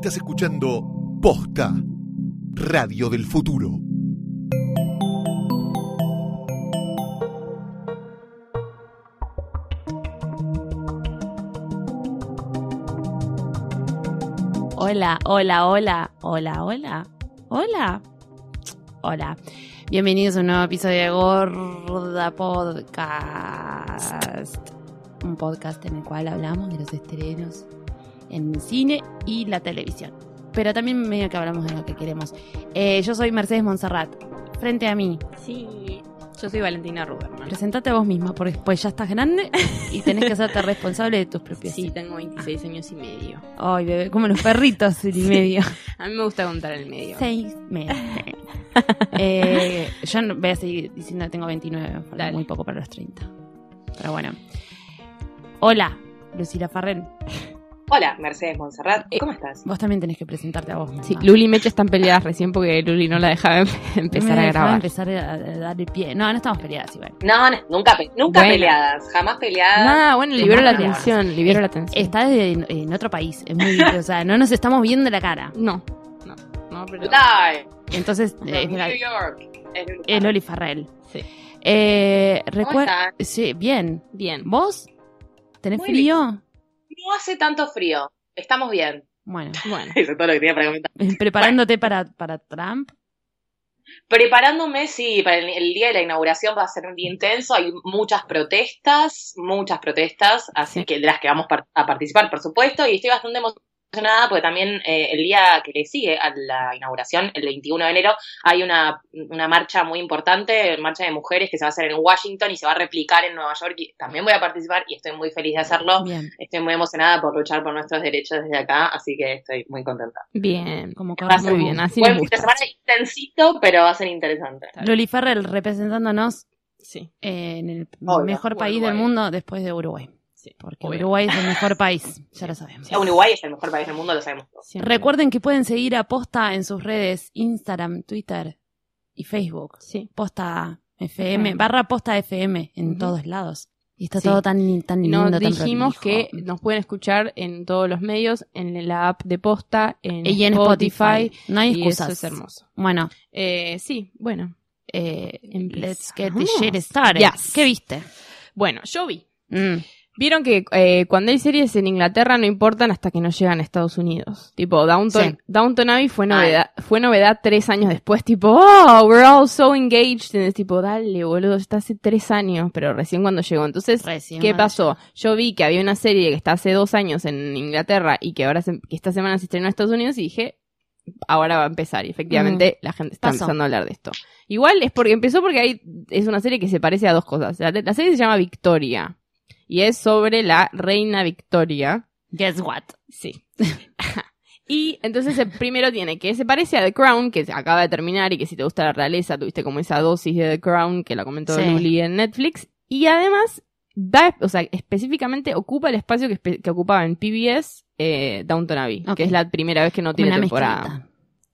Estás 0.00 0.16
escuchando 0.16 0.82
Posta, 1.20 1.74
Radio 2.54 3.10
del 3.10 3.26
Futuro. 3.26 3.78
Hola, 14.76 15.18
hola, 15.26 15.66
hola, 15.66 16.10
hola, 16.22 16.64
hola, 16.64 17.06
hola, 17.50 18.00
hola. 19.02 19.36
Bienvenidos 19.90 20.38
a 20.38 20.40
un 20.40 20.46
nuevo 20.46 20.62
episodio 20.62 20.96
de 20.96 21.10
Gorda 21.10 22.30
Podcast. 22.30 23.04
Un 25.22 25.36
podcast 25.36 25.84
en 25.84 25.96
el 25.96 26.02
cual 26.04 26.28
hablamos 26.28 26.70
de 26.70 26.78
los 26.78 26.90
estrenos 26.90 27.66
en 28.30 28.54
el 28.54 28.60
cine 28.60 29.02
y 29.26 29.44
la 29.46 29.60
televisión. 29.60 30.12
Pero 30.52 30.72
también 30.74 31.08
medio 31.08 31.28
que 31.28 31.36
hablamos 31.36 31.64
de 31.64 31.74
lo 31.74 31.84
que 31.84 31.94
queremos. 31.94 32.34
Eh, 32.74 33.00
yo 33.02 33.14
soy 33.14 33.30
Mercedes 33.32 33.62
Monserrat. 33.62 34.10
Frente 34.58 34.88
a 34.88 34.94
mí, 34.94 35.18
Sí, 35.44 36.00
yo 36.42 36.50
soy 36.50 36.60
Valentina 36.60 37.04
Ruberman. 37.06 37.48
presentate 37.48 37.88
a 37.90 37.94
vos 37.94 38.04
misma, 38.06 38.34
porque 38.34 38.52
después 38.52 38.82
ya 38.82 38.88
estás 38.90 39.08
grande 39.08 39.50
y 39.92 40.00
tenés 40.02 40.24
que 40.26 40.32
hacerte 40.32 40.60
responsable 40.62 41.18
de 41.18 41.26
tus 41.26 41.40
propios 41.40 41.74
Sí, 41.74 41.90
tengo 41.90 42.16
26 42.16 42.64
años 42.64 42.90
y 42.90 42.94
medio. 42.96 43.40
Ay, 43.58 43.84
bebé, 43.86 44.10
como 44.10 44.26
los 44.28 44.42
perritos 44.42 45.02
y 45.04 45.12
medio. 45.22 45.62
A 45.98 46.08
mí 46.08 46.14
me 46.14 46.24
gusta 46.24 46.44
contar 46.46 46.72
el 46.72 46.86
medio. 46.90 47.16
Seis 47.18 47.54
meses. 47.70 47.96
eh, 49.12 49.88
yo 50.02 50.22
no- 50.22 50.34
voy 50.36 50.50
a 50.50 50.56
seguir 50.56 50.92
diciendo 50.94 51.24
que 51.26 51.30
tengo 51.30 51.46
29, 51.46 51.88
falta 52.08 52.16
Dale. 52.16 52.32
muy 52.32 52.44
poco 52.44 52.64
para 52.64 52.80
los 52.80 52.88
30. 52.90 53.22
Pero 53.98 54.12
bueno. 54.12 54.32
Hola, 55.60 55.96
Lucila 56.36 56.68
Farrell. 56.68 57.02
Hola, 57.92 58.14
Mercedes 58.20 58.56
Monserrat. 58.56 59.06
¿Cómo 59.18 59.32
estás? 59.32 59.64
Vos 59.64 59.76
también 59.78 60.00
tenés 60.00 60.16
que 60.16 60.24
presentarte 60.24 60.70
a 60.70 60.76
vos. 60.76 60.90
Sí, 61.02 61.16
Luli 61.22 61.46
y 61.46 61.48
Mecha 61.48 61.68
están 61.68 61.86
peleadas 61.88 62.22
recién 62.22 62.52
porque 62.52 62.82
Luli 62.82 63.08
no 63.08 63.18
la 63.18 63.28
dejaba 63.30 63.58
em- 63.60 63.66
No 63.66 63.72
empezar 64.02 64.36
me 64.36 64.42
a 64.42 64.52
grabar. 64.52 64.74
empezar 64.76 65.08
a, 65.08 65.32
a 65.32 65.38
dar 65.38 65.80
el 65.80 65.86
pie. 65.86 66.14
No, 66.14 66.30
no 66.30 66.36
estamos 66.36 66.58
peleadas 66.58 66.94
igual. 66.94 67.12
No, 67.24 67.50
no, 67.50 67.56
nunca, 67.68 67.96
pe- 67.96 68.10
nunca 68.16 68.40
Bueno. 68.40 68.54
peleadas, 68.54 69.08
jamás 69.12 69.36
peleadas. 69.38 69.84
Nada, 69.84 70.14
bueno, 70.14 70.36
libero 70.36 70.62
la 70.62 70.70
atención, 70.70 71.34
libero 71.34 71.60
la 71.60 71.66
atención. 71.66 72.00
Está 72.00 72.28
de- 72.28 72.52
en, 72.52 72.66
en 72.68 72.94
otro 72.94 73.10
país. 73.10 73.42
Es 73.44 73.56
muy, 73.56 73.80
o 73.80 74.02
sea, 74.02 74.24
no 74.24 74.38
nos 74.38 74.52
estamos 74.52 74.82
viendo 74.82 75.10
la 75.10 75.20
cara. 75.20 75.52
No, 75.56 75.82
no, 76.26 76.36
no, 76.70 76.86
pero... 76.86 77.02
Live, 77.02 77.66
Entonces, 77.92 78.36
eh, 78.46 78.62
from 78.68 78.72
es, 78.74 78.78
la- 78.78 78.86
New 78.88 78.98
York. 78.98 79.48
Es 80.06 80.22
Loli 80.22 80.40
Farrell. 80.40 80.86
Sí. 81.12 81.20
Eh, 81.62 82.40
¿Cómo 82.44 82.56
recuerda. 82.56 83.08
están? 83.08 83.14
Sí, 83.26 83.52
bien. 83.52 84.02
Bien. 84.12 84.42
¿Vos? 84.44 84.86
¿Tenés 85.60 85.78
Muy 85.80 85.88
frío? 85.88 86.40
No 87.04 87.12
hace 87.14 87.36
tanto 87.36 87.66
frío. 87.68 88.10
Estamos 88.34 88.70
bien. 88.70 89.08
Bueno, 89.24 89.52
Bueno, 89.66 89.92
Eso 89.94 90.12
es 90.12 90.18
todo 90.18 90.26
lo 90.28 90.32
que 90.34 90.40
tenía 90.40 90.54
para 90.54 90.66
comentar. 90.66 90.90
preparándote 91.18 91.78
para, 91.78 92.04
para 92.04 92.38
Trump. 92.38 92.90
Preparándome, 94.08 94.86
sí, 94.86 95.22
para 95.22 95.38
el, 95.38 95.48
el 95.48 95.74
día 95.74 95.88
de 95.88 95.94
la 95.94 96.02
inauguración 96.02 96.56
va 96.56 96.62
a 96.62 96.68
ser 96.68 96.86
un 96.86 96.94
día 96.94 97.10
intenso. 97.10 97.54
Hay 97.54 97.72
muchas 97.84 98.24
protestas, 98.24 99.32
muchas 99.36 99.78
protestas, 99.80 100.50
así 100.54 100.80
Sí. 100.80 100.86
que 100.86 100.94
de 101.00 101.06
las 101.06 101.18
que 101.20 101.28
vamos 101.28 101.46
par- 101.48 101.66
a 101.74 101.86
participar, 101.86 102.30
por 102.30 102.40
supuesto. 102.40 102.86
Y 102.86 102.96
estoy 102.96 103.10
bastante 103.10 103.38
emocionada 103.38 103.66
porque 104.28 104.42
también 104.42 104.80
eh, 104.86 105.08
el 105.12 105.18
día 105.22 105.62
que 105.64 105.72
le 105.74 105.84
sigue 105.84 106.16
a 106.16 106.32
la 106.34 106.76
inauguración, 106.76 107.30
el 107.34 107.42
21 107.44 107.84
de 107.84 107.90
enero, 107.90 108.12
hay 108.44 108.62
una, 108.62 109.00
una 109.12 109.48
marcha 109.48 109.84
muy 109.84 109.98
importante, 109.98 110.76
marcha 110.78 111.04
de 111.04 111.10
mujeres 111.10 111.50
que 111.50 111.58
se 111.58 111.64
va 111.64 111.68
a 111.68 111.70
hacer 111.70 111.90
en 111.90 111.98
Washington 112.00 112.50
y 112.50 112.56
se 112.56 112.66
va 112.66 112.72
a 112.72 112.76
replicar 112.76 113.24
en 113.24 113.34
Nueva 113.34 113.52
York. 113.60 113.74
Y 113.76 113.92
también 113.94 114.24
voy 114.24 114.32
a 114.32 114.40
participar 114.40 114.84
y 114.88 114.94
estoy 114.94 115.12
muy 115.16 115.30
feliz 115.30 115.54
de 115.54 115.60
hacerlo. 115.60 116.04
Bien. 116.04 116.30
Estoy 116.38 116.60
muy 116.60 116.74
emocionada 116.74 117.20
por 117.20 117.36
luchar 117.36 117.62
por 117.62 117.72
nuestros 117.72 118.02
derechos 118.02 118.42
desde 118.42 118.56
acá, 118.56 118.86
así 118.86 119.16
que 119.16 119.34
estoy 119.34 119.64
muy 119.68 119.82
contenta. 119.84 120.20
bien. 120.32 120.92
Como 120.92 121.16
Va 121.20 121.34
a 121.34 121.38
ser 121.38 121.52
Muy 121.52 121.64
bien, 121.64 121.80
así 121.80 122.00
buen 122.00 122.18
fin 122.18 122.28
de 122.28 122.36
semana 122.36 122.60
intensito, 122.78 123.58
pero 123.60 123.82
va 123.82 123.90
a 123.90 123.94
ser 123.94 124.08
interesante. 124.08 124.68
Loli 124.86 125.06
Farrell 125.06 125.44
representándonos 125.44 126.46
Sí, 126.82 127.12
eh, 127.20 127.58
en 127.58 127.70
el 127.70 127.88
Obvio, 128.06 128.24
mejor 128.24 128.56
país 128.56 128.76
Uruguay. 128.76 128.92
del 128.94 129.02
mundo 129.02 129.30
después 129.30 129.62
de 129.62 129.72
Uruguay. 129.72 130.08
Sí. 130.42 130.54
Porque 130.58 130.86
obvio. 130.86 130.98
Uruguay 131.00 131.26
es 131.28 131.34
el 131.36 131.46
mejor 131.46 131.76
país, 131.76 132.22
ya 132.32 132.46
lo 132.46 132.54
sabemos. 132.54 132.88
Sí, 132.88 132.96
Uruguay 132.96 133.32
es 133.34 133.44
el 133.44 133.50
mejor 133.50 133.70
país 133.70 133.86
del 133.86 133.96
mundo, 133.96 134.14
lo 134.14 134.22
sabemos 134.22 134.48
todos. 134.50 134.66
Recuerden 134.74 135.30
que 135.30 135.40
pueden 135.40 135.64
seguir 135.64 135.96
a 135.96 136.04
Posta 136.04 136.54
en 136.54 136.64
sus 136.64 136.82
redes 136.82 137.30
Instagram, 137.34 138.02
Twitter 138.02 138.58
y 139.14 139.24
Facebook. 139.24 139.76
Sí. 139.80 140.10
Posta 140.14 140.80
FM, 140.98 141.54
barra 141.54 141.84
Posta 141.88 142.16
FM 142.18 142.72
en 142.74 142.98
todos 142.98 143.26
lados. 143.26 143.68
Y 143.96 144.04
está 144.04 144.20
Sí. 144.20 144.28
todo 144.28 144.40
tan, 144.40 144.80
tan 144.82 145.02
lindo, 145.02 145.28
Nos 145.28 145.40
tan 145.42 145.50
dijimos 145.52 145.98
prolijo. 145.98 146.28
que 146.30 146.42
nos 146.42 146.58
pueden 146.62 146.80
escuchar 146.80 147.34
en 147.36 147.66
todos 147.66 147.86
los 147.86 148.00
medios, 148.00 148.46
en 148.54 148.88
la 148.88 149.08
app 149.08 149.22
de 149.24 149.38
Posta, 149.38 149.98
en, 150.02 150.24
Y 150.24 150.42
en 150.44 150.54
Spotify. 150.54 151.30
No 151.48 151.60
hay 151.60 151.72
y 151.72 151.82
excusas. 151.82 152.08
eso 152.08 152.12
es 152.26 152.32
hermoso. 152.32 152.66
Bueno, 152.74 153.10
Eh, 153.30 153.78
sí, 153.78 154.10
bueno. 154.18 154.56
eh, 154.92 155.38
let's 155.42 156.12
get 156.16 156.32
the 156.32 156.46
shit 156.46 156.74
started. 156.76 157.20
Yes. 157.20 157.52
¿Qué 157.52 157.62
viste? 157.64 158.02
Bueno, 158.54 158.80
yo 158.84 159.06
vi. 159.06 159.26
Mm. 159.48 159.76
Vieron 160.20 160.42
que 160.44 160.66
eh, 160.72 161.06
cuando 161.06 161.32
hay 161.32 161.38
series 161.38 161.74
en 161.76 161.86
Inglaterra 161.86 162.36
no 162.36 162.44
importan 162.44 162.90
hasta 162.90 163.10
que 163.10 163.22
no 163.22 163.30
llegan 163.30 163.58
a 163.58 163.62
Estados 163.62 163.96
Unidos. 163.96 164.52
Tipo, 164.54 164.84
Downton, 164.86 165.30
Sí. 165.30 165.38
Downton 165.46 165.88
Abbey 165.88 166.08
fue 166.10 166.26
novedad, 166.26 166.72
fue 166.76 167.00
novedad 167.00 167.40
tres 167.42 167.70
años 167.70 167.88
después. 167.88 168.22
Tipo, 168.22 168.48
oh, 168.50 169.06
we're 169.06 169.24
all 169.24 169.48
so 169.48 169.74
engaged. 169.74 170.34
Y 170.34 170.38
es 170.38 170.52
tipo, 170.52 170.82
dale, 170.82 171.24
boludo, 171.24 171.54
está 171.56 171.78
hace 171.78 171.94
tres 171.94 172.30
años, 172.30 172.70
pero 172.74 172.92
recién 172.92 173.22
cuando 173.22 173.40
llegó. 173.40 173.64
Entonces, 173.64 174.04
Recién 174.04 174.42
¿qué 174.42 174.54
pasó? 174.54 174.98
Yo 175.14 175.34
vi 175.36 175.54
que 175.54 175.64
había 175.64 175.80
una 175.80 175.96
serie 175.96 176.28
que 176.28 176.36
está 176.36 176.52
hace 176.52 176.72
dos 176.72 176.92
años 176.92 177.24
en 177.24 177.56
Inglaterra 177.56 178.18
y 178.20 178.34
que 178.34 178.44
ahora 178.44 178.60
se- 178.60 178.78
que 178.90 178.96
esta 178.96 179.12
semana 179.12 179.38
se 179.38 179.46
estrenó 179.46 179.64
en 179.64 179.70
Estados 179.70 179.90
Unidos 179.92 180.18
y 180.18 180.24
dije, 180.24 180.58
ahora 181.28 181.56
va 181.56 181.62
a 181.64 181.68
empezar. 181.68 182.04
Y 182.04 182.10
efectivamente 182.10 182.78
la 182.82 182.92
gente 182.92 183.14
está 183.14 183.28
Mm. 183.28 183.32
Pasó. 183.32 183.44
empezando 183.44 183.62
a 183.62 183.64
hablar 183.64 183.86
de 183.86 183.92
esto. 183.92 184.10
Igual 184.48 184.82
es 184.82 184.92
porque 184.92 185.12
empezó 185.12 185.40
porque 185.40 185.60
hay, 185.60 185.80
es 186.10 186.26
una 186.28 186.40
serie 186.40 186.58
que 186.60 186.68
se 186.68 186.78
parece 186.78 187.08
a 187.08 187.14
dos 187.14 187.24
cosas. 187.24 187.58
La, 187.58 187.70
la 187.70 187.94
serie 187.94 188.10
se 188.10 188.18
llama 188.18 188.36
Victoria 188.36 189.16
y 189.70 189.82
es 189.82 189.96
sobre 189.96 190.42
la 190.42 190.68
reina 190.72 191.22
Victoria. 191.22 192.08
Guess 192.30 192.60
what? 192.60 192.82
Sí. 193.08 193.44
y 194.68 194.98
entonces 195.00 195.38
el 195.38 195.48
primero 195.48 195.92
tiene 195.92 196.18
que 196.18 196.34
se 196.34 196.44
parece 196.44 196.76
a 196.76 196.84
The 196.84 196.92
Crown, 196.92 197.30
que 197.30 197.44
se 197.44 197.52
acaba 197.52 197.82
de 197.82 197.88
terminar 197.88 198.32
y 198.32 198.38
que 198.38 198.46
si 198.46 198.56
te 198.56 198.64
gusta 198.64 198.82
la 198.82 198.92
realeza 198.92 199.38
tuviste 199.38 199.62
como 199.62 199.78
esa 199.78 200.00
dosis 200.00 200.34
de 200.36 200.50
The 200.50 200.60
Crown 200.60 201.04
que 201.04 201.14
la 201.14 201.24
comentó 201.24 201.54
Sí. 201.54 201.64
Luli 201.64 202.00
en 202.00 202.16
Netflix. 202.16 202.68
Y 202.88 203.06
además 203.06 203.62
va, 203.96 204.36
o 204.40 204.48
sea, 204.48 204.62
específicamente 204.72 205.54
ocupa 205.54 205.88
el 205.88 205.94
espacio 205.94 206.28
que, 206.28 206.68
ocupaba 206.68 207.04
en 207.04 207.14
PBS 207.14 207.84
eh, 207.96 208.42
Downton 208.46 208.76
Abbey, 208.76 209.04
que 209.14 209.22
es 209.22 209.30
la 209.30 209.50
primera 209.50 209.84
vez 209.84 209.92
que 209.92 210.02
no 210.02 210.14
tiene 210.14 210.32
Una 210.32 210.40
temporada. 210.40 210.82
mezclita. 210.82 211.08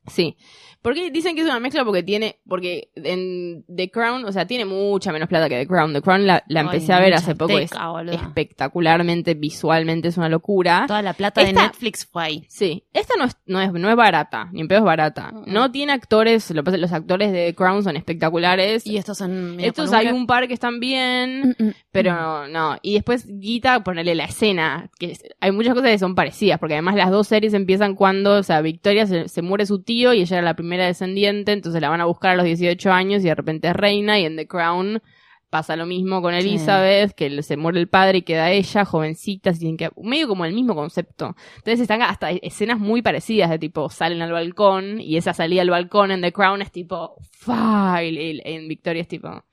Sí. 0.07 0.37
Porque 0.87 1.11
dicen 1.11 1.35
que 1.35 1.41
es 1.41 1.49
una 1.49 1.59
mezcla 1.59 1.85
porque 1.85 2.05
tiene, 2.05 2.37
porque 2.47 2.91
en 2.95 3.65
The 3.75 3.91
Crown, 3.91 4.25
o 4.25 4.31
sea, 4.31 4.47
tiene 4.47 4.65
mucha 4.65 5.11
menos 5.11 5.29
plata 5.29 5.49
que 5.49 5.57
The 5.57 5.67
Crown. 5.67 5.93
The 5.93 6.01
Crown 6.01 6.29
la, 6.29 6.45
la 6.47 6.61
Ay, 6.61 6.67
empecé 6.67 6.93
a 6.93 7.01
ver 7.01 7.13
hace 7.13 7.35
poco, 7.35 7.59
es 7.59 7.71
teca, 7.71 7.91
espectacularmente, 8.13 9.35
visualmente 9.35 10.07
es 10.07 10.17
una 10.17 10.29
locura. 10.29 10.85
Toda 10.87 11.03
la 11.03 11.13
plata 11.13 11.43
de 11.43 11.53
Netflix 11.53 12.07
fue 12.07 12.23
ahí. 12.23 12.45
Sí, 12.49 12.85
esta 12.93 13.15
no 13.19 13.25
es, 13.25 13.37
no 13.47 13.61
es, 13.61 13.73
no 13.73 13.91
es 13.91 13.97
barata, 13.97 14.49
ni 14.53 14.61
en 14.61 14.69
pedo 14.69 14.79
es 14.79 14.85
barata. 14.85 15.33
Mm. 15.33 15.53
No 15.53 15.73
tiene 15.73 15.93
actores, 15.93 16.53
lo 16.53 16.63
los 16.63 16.93
actores 16.93 17.33
de 17.33 17.47
The 17.49 17.55
Crown 17.57 17.83
son 17.83 17.97
espectaculares. 17.97 18.87
Y 18.87 18.97
estos 18.97 19.19
son. 19.19 19.59
Estos 19.59 19.93
hay 19.93 20.07
un 20.09 20.29
par 20.29 20.47
que 20.47 20.55
están 20.55 20.79
bien, 20.79 21.57
Mm, 21.59 21.65
mm, 21.65 21.73
pero 21.91 22.47
no. 22.47 22.77
Y 22.83 22.95
después 22.95 23.27
Guita, 23.27 23.83
ponerle 23.83 24.15
la 24.15 24.27
escena, 24.27 24.89
que 25.01 25.13
es- 25.13 25.25
hay 25.41 25.51
muchas 25.51 25.75
cosas 25.75 25.91
que 25.91 25.99
son 25.99 26.15
parecidas, 26.15 26.61
porque 26.61 26.75
además 26.75 26.95
las 26.95 27.11
dos 27.11 27.27
series 27.27 27.55
empiezan 27.55 27.97
cuando, 27.97 28.37
o 28.39 28.43
sea, 28.45 28.61
Victoria 28.61 29.05
se, 29.07 29.29
se 29.29 29.43
muere 29.43 29.67
su 29.67 29.83
tío 29.83 30.13
y 30.13 30.21
ella 30.21 30.37
era 30.39 30.45
la 30.45 30.55
primera 30.55 30.76
descendiente, 30.85 31.53
entonces 31.53 31.81
la 31.81 31.89
van 31.89 32.01
a 32.01 32.05
buscar 32.05 32.33
a 32.33 32.37
los 32.37 32.45
18 32.45 32.93
años 32.93 33.25
y 33.25 33.29
de 33.29 33.35
repente 33.35 33.69
es 33.69 33.75
reina 33.75 34.19
y 34.21 34.25
en 34.27 34.37
The 34.37 34.47
Crown 34.47 35.03
pasa 35.51 35.77
lo 35.77 35.87
mismo 35.87 36.21
con 36.21 36.35
Sí. 36.35 36.41
Elizabeth, 36.41 37.13
que 37.13 37.43
se 37.43 37.57
muere 37.57 37.81
el 37.81 37.89
padre 37.89 38.19
y 38.19 38.23
queda 38.23 38.51
ella, 38.51 38.85
jovencita, 38.85 39.53
que 39.53 39.91
medio 40.03 40.29
como 40.29 40.45
el 40.45 40.53
mismo 40.53 40.75
concepto. 40.75 41.35
Entonces 41.57 41.81
están 41.81 42.03
hasta 42.03 42.31
escenas 42.31 42.79
muy 42.79 43.01
parecidas 43.01 43.49
de 43.49 43.59
tipo 43.59 43.89
salen 43.89 44.23
al 44.23 44.33
balcón 44.33 45.01
y 45.01 45.17
esa 45.17 45.33
salida 45.33 45.63
al 45.63 45.71
balcón 45.71 46.11
en 46.11 46.21
The 46.21 46.33
Crown 46.33 46.63
es 46.63 46.73
tipo, 46.73 47.17
fa, 47.31 48.03
en 48.03 48.69
Victoria 48.69 49.03
es 49.03 49.09
tipo, 49.09 49.45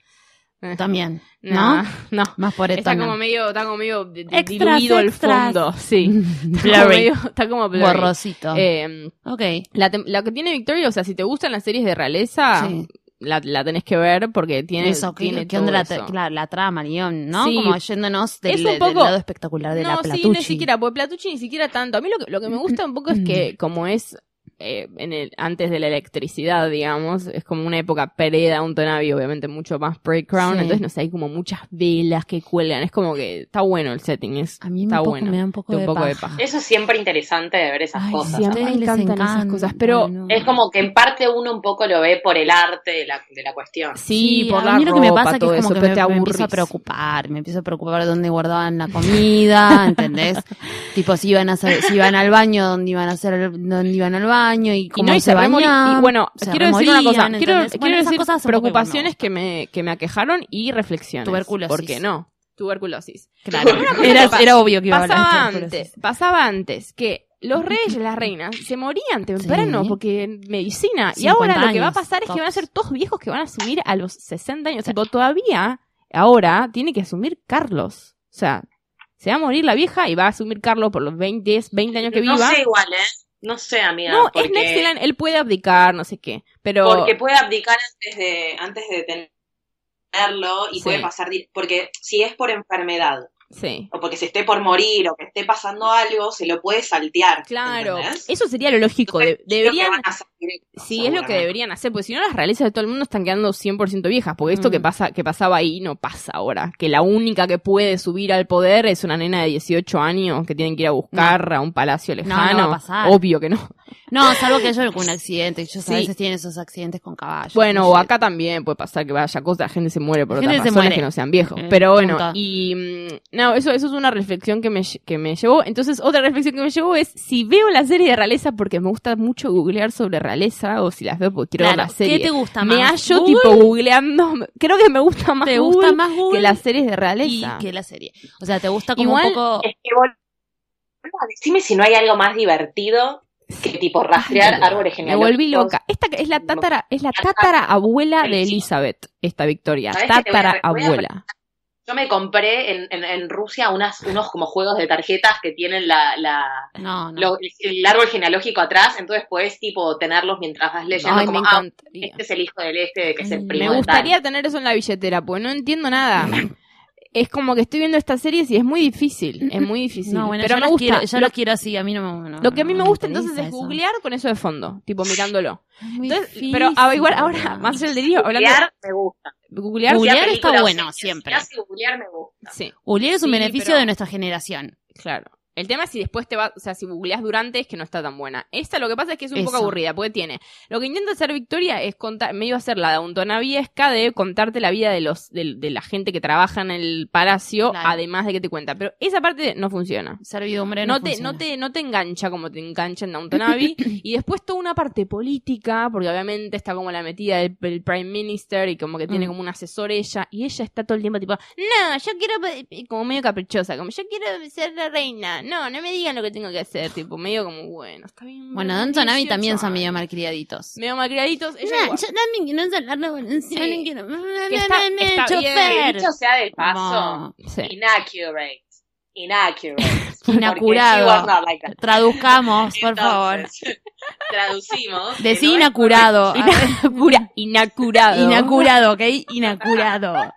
También. 0.78 1.22
no, 1.42 1.84
¿No? 1.84 1.90
no. 2.12 2.24
Más 2.38 2.54
por 2.54 2.72
Está 2.72 2.98
como 2.98 3.16
medio, 3.18 3.48
está 3.50 3.64
como 3.66 3.78
medio 3.78 4.12
Extras, 4.16 4.46
diluido 4.48 5.00
el 5.00 5.08
extras. 5.10 5.44
fondo, 5.54 5.74
sí. 5.74 6.24
Está 6.56 6.80
como 6.80 6.90
medio- 6.90 7.14
está 7.14 7.50
como 7.50 7.70
blurry. 7.70 7.86
Borrosito. 7.86 8.54
Eh, 8.58 9.12
ok. 9.26 9.42
la, 9.74 9.92
tem- 9.92 10.04
la 10.06 10.24
que 10.24 10.32
tiene 10.32 10.52
Victoria, 10.54 10.88
o 10.88 10.92
sea, 10.92 11.04
si 11.04 11.16
te 11.16 11.24
gustan 11.24 11.52
las 11.52 11.64
series 11.64 11.84
de 11.86 11.96
realeza, 11.96 12.68
Sí. 12.68 12.88
la, 13.20 13.42
la 13.44 13.64
tenés 13.64 13.84
que 13.84 13.98
ver 13.98 14.32
porque 14.32 14.64
tiene, 14.64 14.90
Eso, 14.90 15.14
¿qué, 15.14 15.26
tiene 15.26 15.48
qué 15.48 15.58
onda 15.58 15.72
la, 15.72 15.82
eso. 15.82 16.06
la, 16.14 16.30
la 16.30 16.48
trama, 16.48 16.82
el 16.82 16.88
guion, 16.90 17.30
¿no? 17.30 17.46
Sí. 17.46 17.56
Como 17.56 17.76
yéndonos 17.78 18.40
del, 18.42 18.54
Es 18.54 18.60
un 18.66 18.80
del 18.80 18.96
lado 18.96 19.16
espectacular 19.18 19.76
de 19.76 19.84
la 19.84 19.96
no, 19.96 20.02
Platucci. 20.02 20.22
sí, 20.24 20.30
ni 20.30 20.44
siquiera, 20.44 20.78
porque 20.78 20.94
Platucci 20.96 21.30
ni 21.32 21.38
siquiera 21.38 21.68
tanto. 21.70 21.98
A 21.98 22.02
mí 22.02 22.10
lo 22.10 22.24
que, 22.26 22.32
lo 22.32 22.40
que 22.42 22.50
me 22.50 22.58
gusta 22.58 22.86
un 22.86 22.94
poco 22.94 23.12
es 23.12 23.20
que 23.26 23.56
como 23.58 23.86
es 23.88 24.18
eh, 24.66 24.88
en 24.98 25.12
el, 25.12 25.32
antes 25.38 25.70
de 25.70 25.80
la 25.80 25.88
electricidad, 25.88 26.70
digamos, 26.70 27.28
es 27.28 27.44
como 27.44 27.68
una 27.68 27.78
época 27.78 28.14
pre-Downton 28.16 28.88
Abbey, 28.88 29.12
obviamente 29.12 29.48
mucho 29.48 29.78
más 29.80 30.00
pre-Crown, 30.00 30.54
Sí. 30.54 30.60
entonces 30.62 30.82
no 30.82 30.90
sé, 30.90 31.02
hay 31.02 31.10
como 31.10 31.28
muchas 31.28 31.60
velas 31.70 32.26
que 32.26 32.42
cuelgan, 32.42 32.82
es 32.84 32.92
como 32.92 33.14
que 33.14 33.42
está 33.42 33.62
bueno 33.62 33.92
el 33.92 34.00
setting, 34.00 34.38
es, 34.38 34.60
A 34.62 34.70
mí 34.70 34.82
me, 34.82 34.84
está 34.86 35.02
un 35.02 35.06
poco- 35.06 35.10
bueno. 35.12 35.32
me 35.32 35.38
da 35.38 35.44
un 35.46 35.52
poco, 35.52 35.74
de, 35.74 35.80
un 35.80 35.86
poco 35.86 36.06
de 36.06 36.16
paja. 36.16 36.36
Eso 36.40 36.58
es 36.58 36.64
siempre 36.64 36.98
interesante 36.98 37.58
de 37.58 37.72
ver 37.72 37.82
esas 37.82 38.04
Ay, 38.04 38.12
cosas. 38.14 38.38
sí, 38.38 38.46
a 38.46 38.50
mí 38.52 38.64
me 38.64 38.72
encantan 38.72 38.86
esas 39.16 39.20
encanta. 39.20 39.48
cosas, 39.48 39.74
pero 39.78 40.08
no. 40.08 40.26
Es 40.30 40.44
como 40.46 40.70
que 40.72 40.80
en 40.80 40.94
parte 40.94 41.28
uno 41.28 41.54
un 41.54 41.62
poco 41.62 41.86
lo 41.86 42.00
ve 42.00 42.22
por 42.24 42.38
el 42.38 42.50
arte 42.50 42.92
de 42.92 43.06
la, 43.06 43.22
de 43.36 43.44
la 43.44 43.54
cuestión. 43.54 43.98
Sí, 43.98 44.48
por 44.50 44.62
a 44.62 44.66
la 44.66 44.78
mí 44.78 44.86
lo 44.86 44.94
que 44.94 45.02
me 45.02 45.10
ropa, 45.10 45.24
pasa 45.26 45.34
que 45.34 45.40
todo 45.40 45.54
es 45.56 45.62
como 45.64 45.74
eso, 45.76 45.82
que 45.82 45.90
me, 45.90 45.96
te 45.96 46.08
me 46.08 46.18
empiezo 46.18 46.44
a 46.46 46.48
preocupar, 46.48 47.30
me 47.30 47.40
empiezo 47.40 47.60
a 47.60 47.64
preocupar 47.64 48.02
de 48.02 48.08
dónde 48.08 48.30
guardaban 48.30 48.78
la 48.78 48.88
comida, 48.88 49.86
¿entendés? 49.88 50.38
tipo 50.96 51.18
si 51.18 51.30
iban 51.32 51.50
a 51.50 51.54
hacer, 51.54 51.82
si 51.82 51.96
iban 51.96 52.16
al 52.16 52.30
baño, 52.30 52.66
dónde 52.66 52.92
iban 52.92 53.10
a 53.10 53.14
hacer, 53.14 53.52
dónde 53.52 53.90
iban 53.90 54.16
al 54.16 54.26
baño 54.26 54.53
y 54.56 54.70
Y 54.86 54.90
cómo 54.90 55.08
no, 55.10 55.16
y 55.16 55.20
se, 55.20 55.32
se 55.32 55.34
bañaban. 55.36 55.98
y 55.98 56.02
bueno, 56.02 56.30
se 56.36 56.50
quiero 56.52 56.68
decir 56.68 56.90
una 56.90 57.04
cosa, 57.04 57.28
quiero, 57.30 57.38
quiero 57.68 57.70
Bueno, 57.80 57.96
esas 57.98 58.06
decir 58.06 58.18
cosas 58.20 58.44
preocupaciones 58.44 59.16
que 59.16 59.30
me, 59.30 59.68
que 59.72 59.84
me 59.84 59.92
aquejaron 59.92 60.46
y 60.50 60.72
reflexiones. 60.72 61.28
Tuberculosis. 61.28 61.70
¿Por 61.76 61.86
qué 61.86 62.00
no? 62.00 62.30
Tuberculosis. 62.56 63.30
Claro, 63.44 63.72
era, 64.04 64.30
era 64.40 64.58
obvio 64.58 64.82
que 64.82 64.88
iba 64.88 64.98
a 64.98 65.04
hablar 65.04 65.18
Pasaba 65.18 65.46
de 65.46 65.52
tuberculosis. 65.52 65.80
antes, 65.88 66.02
pasaba 66.02 66.46
antes 66.46 66.94
que 66.94 67.28
los 67.42 67.66
reyes 67.66 67.96
y 67.96 68.00
las 68.00 68.16
reinas 68.16 68.56
se 68.56 68.78
morían 68.78 69.26
temprano 69.26 69.82
Sí. 69.84 69.90
porque 69.90 70.40
medicina. 70.48 71.12
Y 71.16 71.22
50 71.22 71.32
ahora 71.32 71.66
lo 71.68 71.74
que 71.74 71.80
va 71.80 71.86
a 71.88 71.90
años, 71.90 71.96
pasar 71.96 72.24
es 72.24 72.30
que 72.30 72.40
van 72.40 72.48
a 72.48 72.52
ser 72.52 72.68
todos 72.68 72.92
viejos 72.92 73.20
que 73.20 73.30
van 73.32 73.40
a 73.40 73.44
asumir 73.44 73.80
a 73.84 73.96
los 73.96 74.14
60 74.14 74.70
años. 74.70 74.86
Tipo, 74.86 75.06
todavía, 75.08 75.82
ahora, 76.14 76.70
tiene 76.72 76.94
que 76.94 77.02
asumir 77.02 77.40
Carlos. 77.48 78.16
O 78.32 78.38
sea, 78.38 78.64
se 79.18 79.30
va 79.32 79.36
a 79.38 79.40
morir 79.40 79.66
la 79.66 79.74
vieja 79.76 80.08
y 80.08 80.16
va 80.16 80.26
a 80.26 80.30
asumir 80.30 80.62
Carlos 80.62 80.90
por 80.92 81.02
los 81.02 81.18
20, 81.18 81.60
20 81.72 81.98
años 81.98 82.14
que 82.14 82.22
no 82.22 82.34
viva. 82.36 82.48
sé 82.50 82.62
igual, 82.62 82.86
¿eh? 82.94 83.23
No 83.44 83.58
sé, 83.58 83.82
amiga. 83.82 84.14
No, 84.14 84.30
porque, 84.34 84.50
es 84.56 84.76
line, 84.76 85.04
él 85.04 85.16
puede 85.16 85.36
abdicar, 85.36 85.94
no 85.94 86.06
sé 86.06 86.18
qué. 86.18 86.46
Pero 86.62 86.88
porque 86.88 87.16
puede 87.16 87.36
abdicar 87.36 87.78
antes 87.94 88.18
de, 88.18 88.56
antes 88.58 88.84
de 88.90 89.04
tenerlo 90.14 90.68
y 90.72 90.78
Sí. 90.78 90.84
puede 90.84 91.00
pasar... 91.02 91.30
Porque 91.52 91.90
si 92.02 92.24
es 92.24 92.36
por 92.36 92.50
enfermedad 92.50 93.20
sí. 93.54 93.90
o 93.92 94.00
porque 94.00 94.18
se 94.18 94.26
esté 94.26 94.44
por 94.44 94.62
morir 94.62 95.10
o 95.10 95.16
que 95.16 95.26
esté 95.26 95.46
pasando 95.46 95.90
algo, 95.92 96.32
se 96.32 96.46
lo 96.46 96.62
puede 96.62 96.82
saltear. 96.82 97.44
Claro, 97.44 97.98
¿entendés? 97.98 98.26
eso 98.30 98.48
sería 98.48 98.70
lo 98.72 98.78
lógico. 98.80 99.22
Entonces, 99.22 99.46
deberían 99.48 99.92
directo, 100.40 100.68
Sí, 100.86 101.06
es 101.06 101.14
lo 101.14 101.24
que 101.24 101.34
deberían 101.34 101.72
hacer, 101.72 101.92
porque 101.92 102.04
si 102.04 102.14
no 102.14 102.22
las 102.22 102.34
realezas 102.36 102.66
de 102.66 102.72
todo 102.72 102.82
el 102.82 102.88
mundo 102.90 103.04
están 103.04 103.24
quedando 103.24 103.54
100% 103.54 104.10
viejas, 104.10 104.36
porque 104.38 104.56
esto 104.56 104.70
Mm. 104.70 104.72
que 104.72 104.80
pasa 104.80 105.12
que 105.12 105.24
pasaba 105.24 105.56
ahí 105.58 105.80
no 105.80 105.96
pasa 105.96 106.32
ahora, 106.34 106.72
que 106.78 106.90
la 106.90 107.02
única 107.02 107.48
que 107.48 107.60
puede 107.60 107.98
subir 107.98 108.34
al 108.34 108.48
poder 108.48 108.86
es 108.88 109.04
una 109.04 109.16
nena 109.18 109.44
de 109.44 109.50
18 109.50 110.00
años 110.00 110.46
que 110.46 110.56
tienen 110.56 110.76
que 110.76 110.84
ir 110.84 110.88
a 110.88 110.92
buscar 110.92 111.54
a 111.54 111.62
un 111.62 111.72
palacio 111.74 112.16
No, 112.16 112.24
no 112.24 112.30
lejano. 112.30 112.58
va 112.70 112.76
a 112.76 112.80
pasar. 112.80 113.12
Obvio 113.12 113.40
que 113.40 113.50
no. 113.50 113.70
No, 114.12 114.34
salvo 114.36 114.60
que 114.60 114.68
haya 114.68 114.84
algún 114.84 115.10
accidente. 115.10 115.62
Ellos 115.64 115.84
Sí. 115.84 115.94
a 115.94 115.98
veces 115.98 116.16
tienen 116.16 116.36
esos 116.36 116.58
accidentes 116.58 117.02
con 117.02 117.16
caballos. 117.16 117.54
Bueno, 117.54 117.82
no 117.82 117.90
o 117.90 117.98
acá 117.98 118.20
también 118.20 118.64
puede 118.64 118.76
pasar 118.76 119.06
que 119.06 119.14
vaya 119.14 119.42
cosas, 119.42 119.60
la 119.60 119.70
gente 119.70 119.90
se 119.90 120.00
muere 120.00 120.26
por 120.28 120.36
La 120.38 120.42
otras 120.42 120.58
razones 120.58 120.74
muere. 120.74 120.96
que 120.96 121.02
no 121.02 121.12
sean 121.12 121.32
viejos. 121.32 121.60
Eh, 121.60 121.68
Pero 121.70 121.94
bueno, 121.94 122.18
punto. 122.18 122.32
y 122.36 122.76
mm, 122.76 123.08
no, 123.44 123.56
eso, 123.56 123.72
eso 123.72 123.88
es 123.88 123.94
una 123.94 124.12
reflexión 124.12 124.62
que 124.62 124.70
me, 124.70 124.82
que 125.06 125.18
me 125.18 125.36
llevó. 125.36 125.64
Entonces, 125.64 126.00
otra 126.04 126.22
reflexión 126.22 126.56
que 126.56 126.62
me 126.62 126.70
llevó 126.70 126.96
es 126.96 127.10
si 127.10 127.44
veo 127.44 127.70
la 127.70 127.86
serie 127.86 128.10
de 128.10 128.16
realeza 128.16 128.52
porque 128.52 128.80
me 128.80 128.90
gusta 128.90 129.16
mucho 129.16 129.52
googlear 129.52 129.92
sobre 129.92 130.20
realeza 130.20 130.82
o 130.82 130.92
si 130.92 131.04
las 131.06 131.20
veo 131.20 131.32
porque 131.32 131.58
quiero 131.58 131.66
ver 131.66 131.76
Claro, 131.76 131.90
la 131.90 131.96
serie. 131.96 132.18
¿Qué 132.18 132.24
te 132.26 132.30
gusta 132.32 132.64
más? 132.64 132.76
Me 132.78 132.84
hallo 132.84 133.20
¿Google? 133.20 133.36
tipo 133.36 133.56
googleando. 133.56 134.34
Creo 134.60 134.78
que 134.78 134.90
me 134.90 135.00
gusta 135.00 135.34
más 135.34 135.48
¿Te 135.48 135.60
Google 135.60 135.76
gusta 135.76 135.92
más 135.94 136.10
Google? 136.16 136.38
que 136.38 136.42
las 136.42 136.60
series 136.60 136.86
de 136.86 136.94
y 136.94 136.96
realeza. 136.96 137.58
que 137.60 137.74
la 137.74 137.84
serie. 137.84 138.12
O 138.42 138.46
sea, 138.46 138.60
te 138.60 138.70
gusta 138.70 138.96
como 138.96 139.10
Igual 139.10 139.28
un 139.28 139.34
poco... 139.34 139.62
Es 139.64 139.76
que 139.84 139.90
boluda, 139.96 140.18
decime 141.30 141.60
si 141.62 141.76
no 141.76 141.84
hay 141.84 141.94
algo 141.96 142.16
más 142.16 142.36
divertido 142.36 143.24
que 143.62 143.78
tipo 143.78 144.02
rastrear 144.04 144.64
árboles 144.64 144.94
Me 144.94 144.96
genealógicos. 144.96 145.32
volví 145.32 145.50
loca. 145.50 145.84
Esta 145.88 146.08
es 146.18 146.28
la 146.30 146.40
tatara, 146.40 146.88
es 146.90 147.04
la 147.04 147.12
tatara 147.12 147.66
abuela 147.66 148.24
de 148.24 148.42
Elizabeth, 148.42 149.08
esta 149.22 149.46
Victoria. 149.46 149.94
¿Sabes 149.94 150.08
qué 150.10 150.24
te 150.24 150.32
voy 150.32 150.40
a- 150.40 150.44
Tatara 150.44 150.72
voy 150.72 150.82
a- 150.82 150.86
abuela. 150.88 151.26
Yo 151.86 151.94
me 151.96 152.08
compré 152.08 152.72
en, 152.76 152.88
en, 152.92 153.04
en 153.04 153.30
Rusia 153.30 153.70
unas, 153.70 154.02
unos 154.06 154.30
como 154.32 154.46
juegos 154.46 154.78
de 154.78 154.88
tarjetas 154.88 155.40
que 155.42 155.52
tienen 155.52 155.86
la, 155.88 156.16
la, 156.18 156.46
No, 156.80 157.12
no. 157.12 157.20
lo- 157.22 157.38
el 157.60 157.86
árbol 157.86 158.08
genealógico 158.08 158.62
atrás, 158.62 158.96
entonces 159.00 159.26
puedes 159.30 159.60
tipo 159.60 159.98
tenerlos 159.98 160.40
mientras 160.40 160.74
vas 160.74 160.86
leyendo 160.88 161.20
Ay, 161.20 161.26
como, 161.26 161.40
ah, 161.44 161.62
este 161.94 162.22
es 162.24 162.32
el 162.32 162.42
hijo 162.42 162.62
del 162.62 162.78
este, 162.78 163.14
que 163.16 163.24
es 163.24 163.32
el 163.32 163.44
Mm, 163.44 163.48
primo 163.48 163.66
Me 163.66 163.72
de 163.72 163.78
gustaría 163.78 164.14
tal. 164.14 164.24
tener 164.24 164.46
eso 164.46 164.58
en 164.58 164.64
la 164.64 164.74
billetera, 164.74 165.22
porque 165.22 165.44
no 165.44 165.50
entiendo 165.52 165.90
nada. 165.90 166.28
Es 167.14 167.30
como 167.30 167.54
que 167.54 167.62
estoy 167.62 167.80
viendo 167.80 167.98
estas 167.98 168.22
series 168.22 168.50
y 168.50 168.56
es 168.58 168.64
muy 168.64 168.80
difícil, 168.82 169.50
es 169.52 169.62
muy 169.62 169.82
difícil. 169.82 170.14
No, 170.16 170.28
bueno, 170.28 170.44
pero 170.44 170.56
yo 170.56 170.62
me 170.62 170.68
gusta. 170.68 170.80
quiero, 170.86 171.04
yo 171.06 171.20
lo, 171.20 171.30
quiero 171.30 171.52
así, 171.52 171.78
a 171.78 171.84
mí 171.84 171.94
no 171.94 172.22
me 172.22 172.30
no, 172.30 172.40
lo 172.42 172.52
que 172.52 172.62
a 172.62 172.66
mí 172.66 172.74
no 172.74 172.84
me 172.84 172.90
gusta 172.90 173.06
entonces 173.08 173.34
es 173.38 173.48
eso. 173.48 173.52
googlear 173.52 173.94
con 174.02 174.14
eso 174.14 174.28
de 174.28 174.36
fondo, 174.36 174.82
tipo 174.86 175.06
mirándolo. 175.06 175.64
Entonces, 175.82 176.28
difícil, 176.34 176.52
pero 176.52 176.72
ah, 176.76 176.96
igual 176.96 177.14
ahora, 177.14 177.58
más 177.60 177.76
allá 177.76 177.86
del 177.88 177.96
delirio, 177.96 178.26
hablando 178.26 178.50
Googlear 178.50 178.74
me 178.84 178.94
gusta. 178.94 179.34
googlear, 179.52 180.30
está 180.30 180.62
bueno, 180.62 180.92
siempre. 180.92 181.36
googlear 181.68 182.00
me 182.00 182.06
gusta. 182.10 182.52
sí, 182.52 182.74
Googlear 182.84 183.14
es 183.16 183.24
un 183.24 183.28
Sí, 183.30 183.32
beneficio 183.34 183.66
pero- 183.68 183.80
de 183.80 183.86
nuestra 183.86 184.08
generación. 184.08 184.78
claro. 184.96 185.30
El 185.56 185.68
tema 185.68 185.84
es 185.84 185.92
si 185.92 186.00
después 186.00 186.28
te 186.28 186.36
va, 186.36 186.52
o 186.56 186.60
sea, 186.60 186.74
si 186.76 186.86
googleas 186.86 187.22
durante 187.22 187.60
es 187.60 187.68
que 187.68 187.78
no 187.78 187.84
está 187.84 188.02
tan 188.02 188.18
buena. 188.18 188.48
Esta 188.52 188.80
lo 188.80 188.88
que 188.90 188.96
pasa 188.96 189.14
es 189.14 189.18
que 189.18 189.26
es 189.26 189.32
un 189.32 189.46
poco 189.46 189.58
aburrida, 189.58 189.94
porque 189.94 190.10
tiene, 190.10 190.40
lo 190.70 190.80
que 190.80 190.88
intenta 190.88 191.12
hacer 191.12 191.32
Victoria 191.34 191.82
es 191.82 191.96
contar, 191.96 192.34
me 192.34 192.46
iba 192.48 192.56
a 192.56 192.58
hacer 192.58 192.78
la 192.78 192.94
Downtonaviesca 192.94 193.92
de 193.92 194.12
contarte 194.14 194.60
la 194.60 194.72
vida 194.72 194.92
de 194.92 195.02
los, 195.02 195.30
de, 195.30 195.56
de 195.58 195.70
la 195.70 195.82
gente 195.82 196.12
que 196.12 196.22
trabaja 196.22 196.62
en 196.62 196.72
el 196.72 197.08
palacio, 197.12 197.72
Claro. 197.72 197.90
además 197.90 198.26
de 198.26 198.34
que 198.34 198.42
te 198.42 198.50
cuenta. 198.50 198.76
Pero 198.76 198.94
esa 199.00 199.22
parte 199.22 199.54
no 199.56 199.70
funciona. 199.70 200.20
Servidumbre 200.24 200.86
no, 200.86 200.96
no 200.96 201.02
te, 201.02 201.10
funciona. 201.12 201.32
no 201.32 201.38
te, 201.38 201.58
no 201.58 201.72
te 201.72 201.80
engancha 201.82 202.30
como 202.30 202.52
te 202.52 202.60
engancha 202.60 203.06
en 203.06 203.12
Downton 203.14 203.42
Abbey. 203.42 203.76
y 204.04 204.14
después 204.14 204.44
toda 204.44 204.60
una 204.60 204.74
parte 204.76 205.06
política, 205.06 205.90
porque 205.92 206.10
obviamente 206.10 206.58
está 206.58 206.74
como 206.74 206.92
la 206.92 207.04
metida 207.04 207.38
del, 207.38 207.56
del 207.60 207.84
Prime 207.84 208.06
Minister 208.10 208.68
y 208.70 208.78
como 208.78 208.98
que 208.98 209.08
tiene 209.08 209.26
Mm. 209.26 209.30
como 209.30 209.42
un 209.42 209.48
asesor 209.48 209.92
ella. 209.92 210.28
Y 210.32 210.44
ella 210.46 210.66
está 210.66 210.84
todo 210.84 210.96
el 210.96 211.02
tiempo 211.02 211.20
tipo, 211.20 211.34
no, 211.34 211.98
yo 211.98 212.12
quiero, 212.18 212.88
como 212.90 213.06
medio 213.06 213.22
caprichosa, 213.22 213.78
como 213.78 213.90
yo 213.92 214.04
quiero 214.10 214.26
ser 214.50 214.74
la 214.74 214.90
reina. 214.90 215.42
No, 215.44 215.70
no 215.70 215.82
me 215.82 215.92
digan 215.92 216.16
lo 216.16 216.22
que 216.22 216.32
tengo 216.32 216.50
que 216.50 216.60
hacer. 216.60 216.92
Tipo, 216.92 217.18
medio 217.18 217.44
como, 217.46 217.68
bueno, 217.68 218.06
está 218.06 218.26
bien. 218.26 218.54
Bueno, 218.54 218.74
Abbey 219.10 219.24
18 219.24 219.30
también 219.30 219.60
son 219.60 219.74
medio 219.74 219.92
malcriaditos. 219.94 220.78
Medio 220.78 220.96
malcriaditos. 220.96 221.56
Ella 221.58 221.84
igual. 221.86 222.00
yo 222.00 222.08
también 222.08 222.46
quiero 222.46 222.64
Sí. 223.42 223.56
quiero- 223.84 224.08
Que 224.50 224.56
está- 224.56 224.90
me- 224.90 225.04
está 225.04 225.26
chofer. 225.26 225.42
bien. 225.74 225.98
Dicho 225.98 226.12
sea 226.12 226.36
del 226.38 226.52
paso, 226.52 226.80
No. 226.80 227.36
Sí. 227.48 227.62
inaccurate. 227.70 228.64
Inaccurate. 229.16 229.84
Inacurado. 230.28 231.26
Like. 231.46 231.76
Traduzcamos, 231.80 232.74
por 232.80 232.96
favor. 232.98 233.48
Traducimos. 234.30 235.22
Decí 235.22 235.48
no 235.48 235.56
inacurado. 235.56 236.34
Inacura- 236.36 237.32
inacurado. 237.36 238.24
Inacurado, 238.24 238.94
¿ok? 238.94 239.02
Inacurado. 239.32 240.34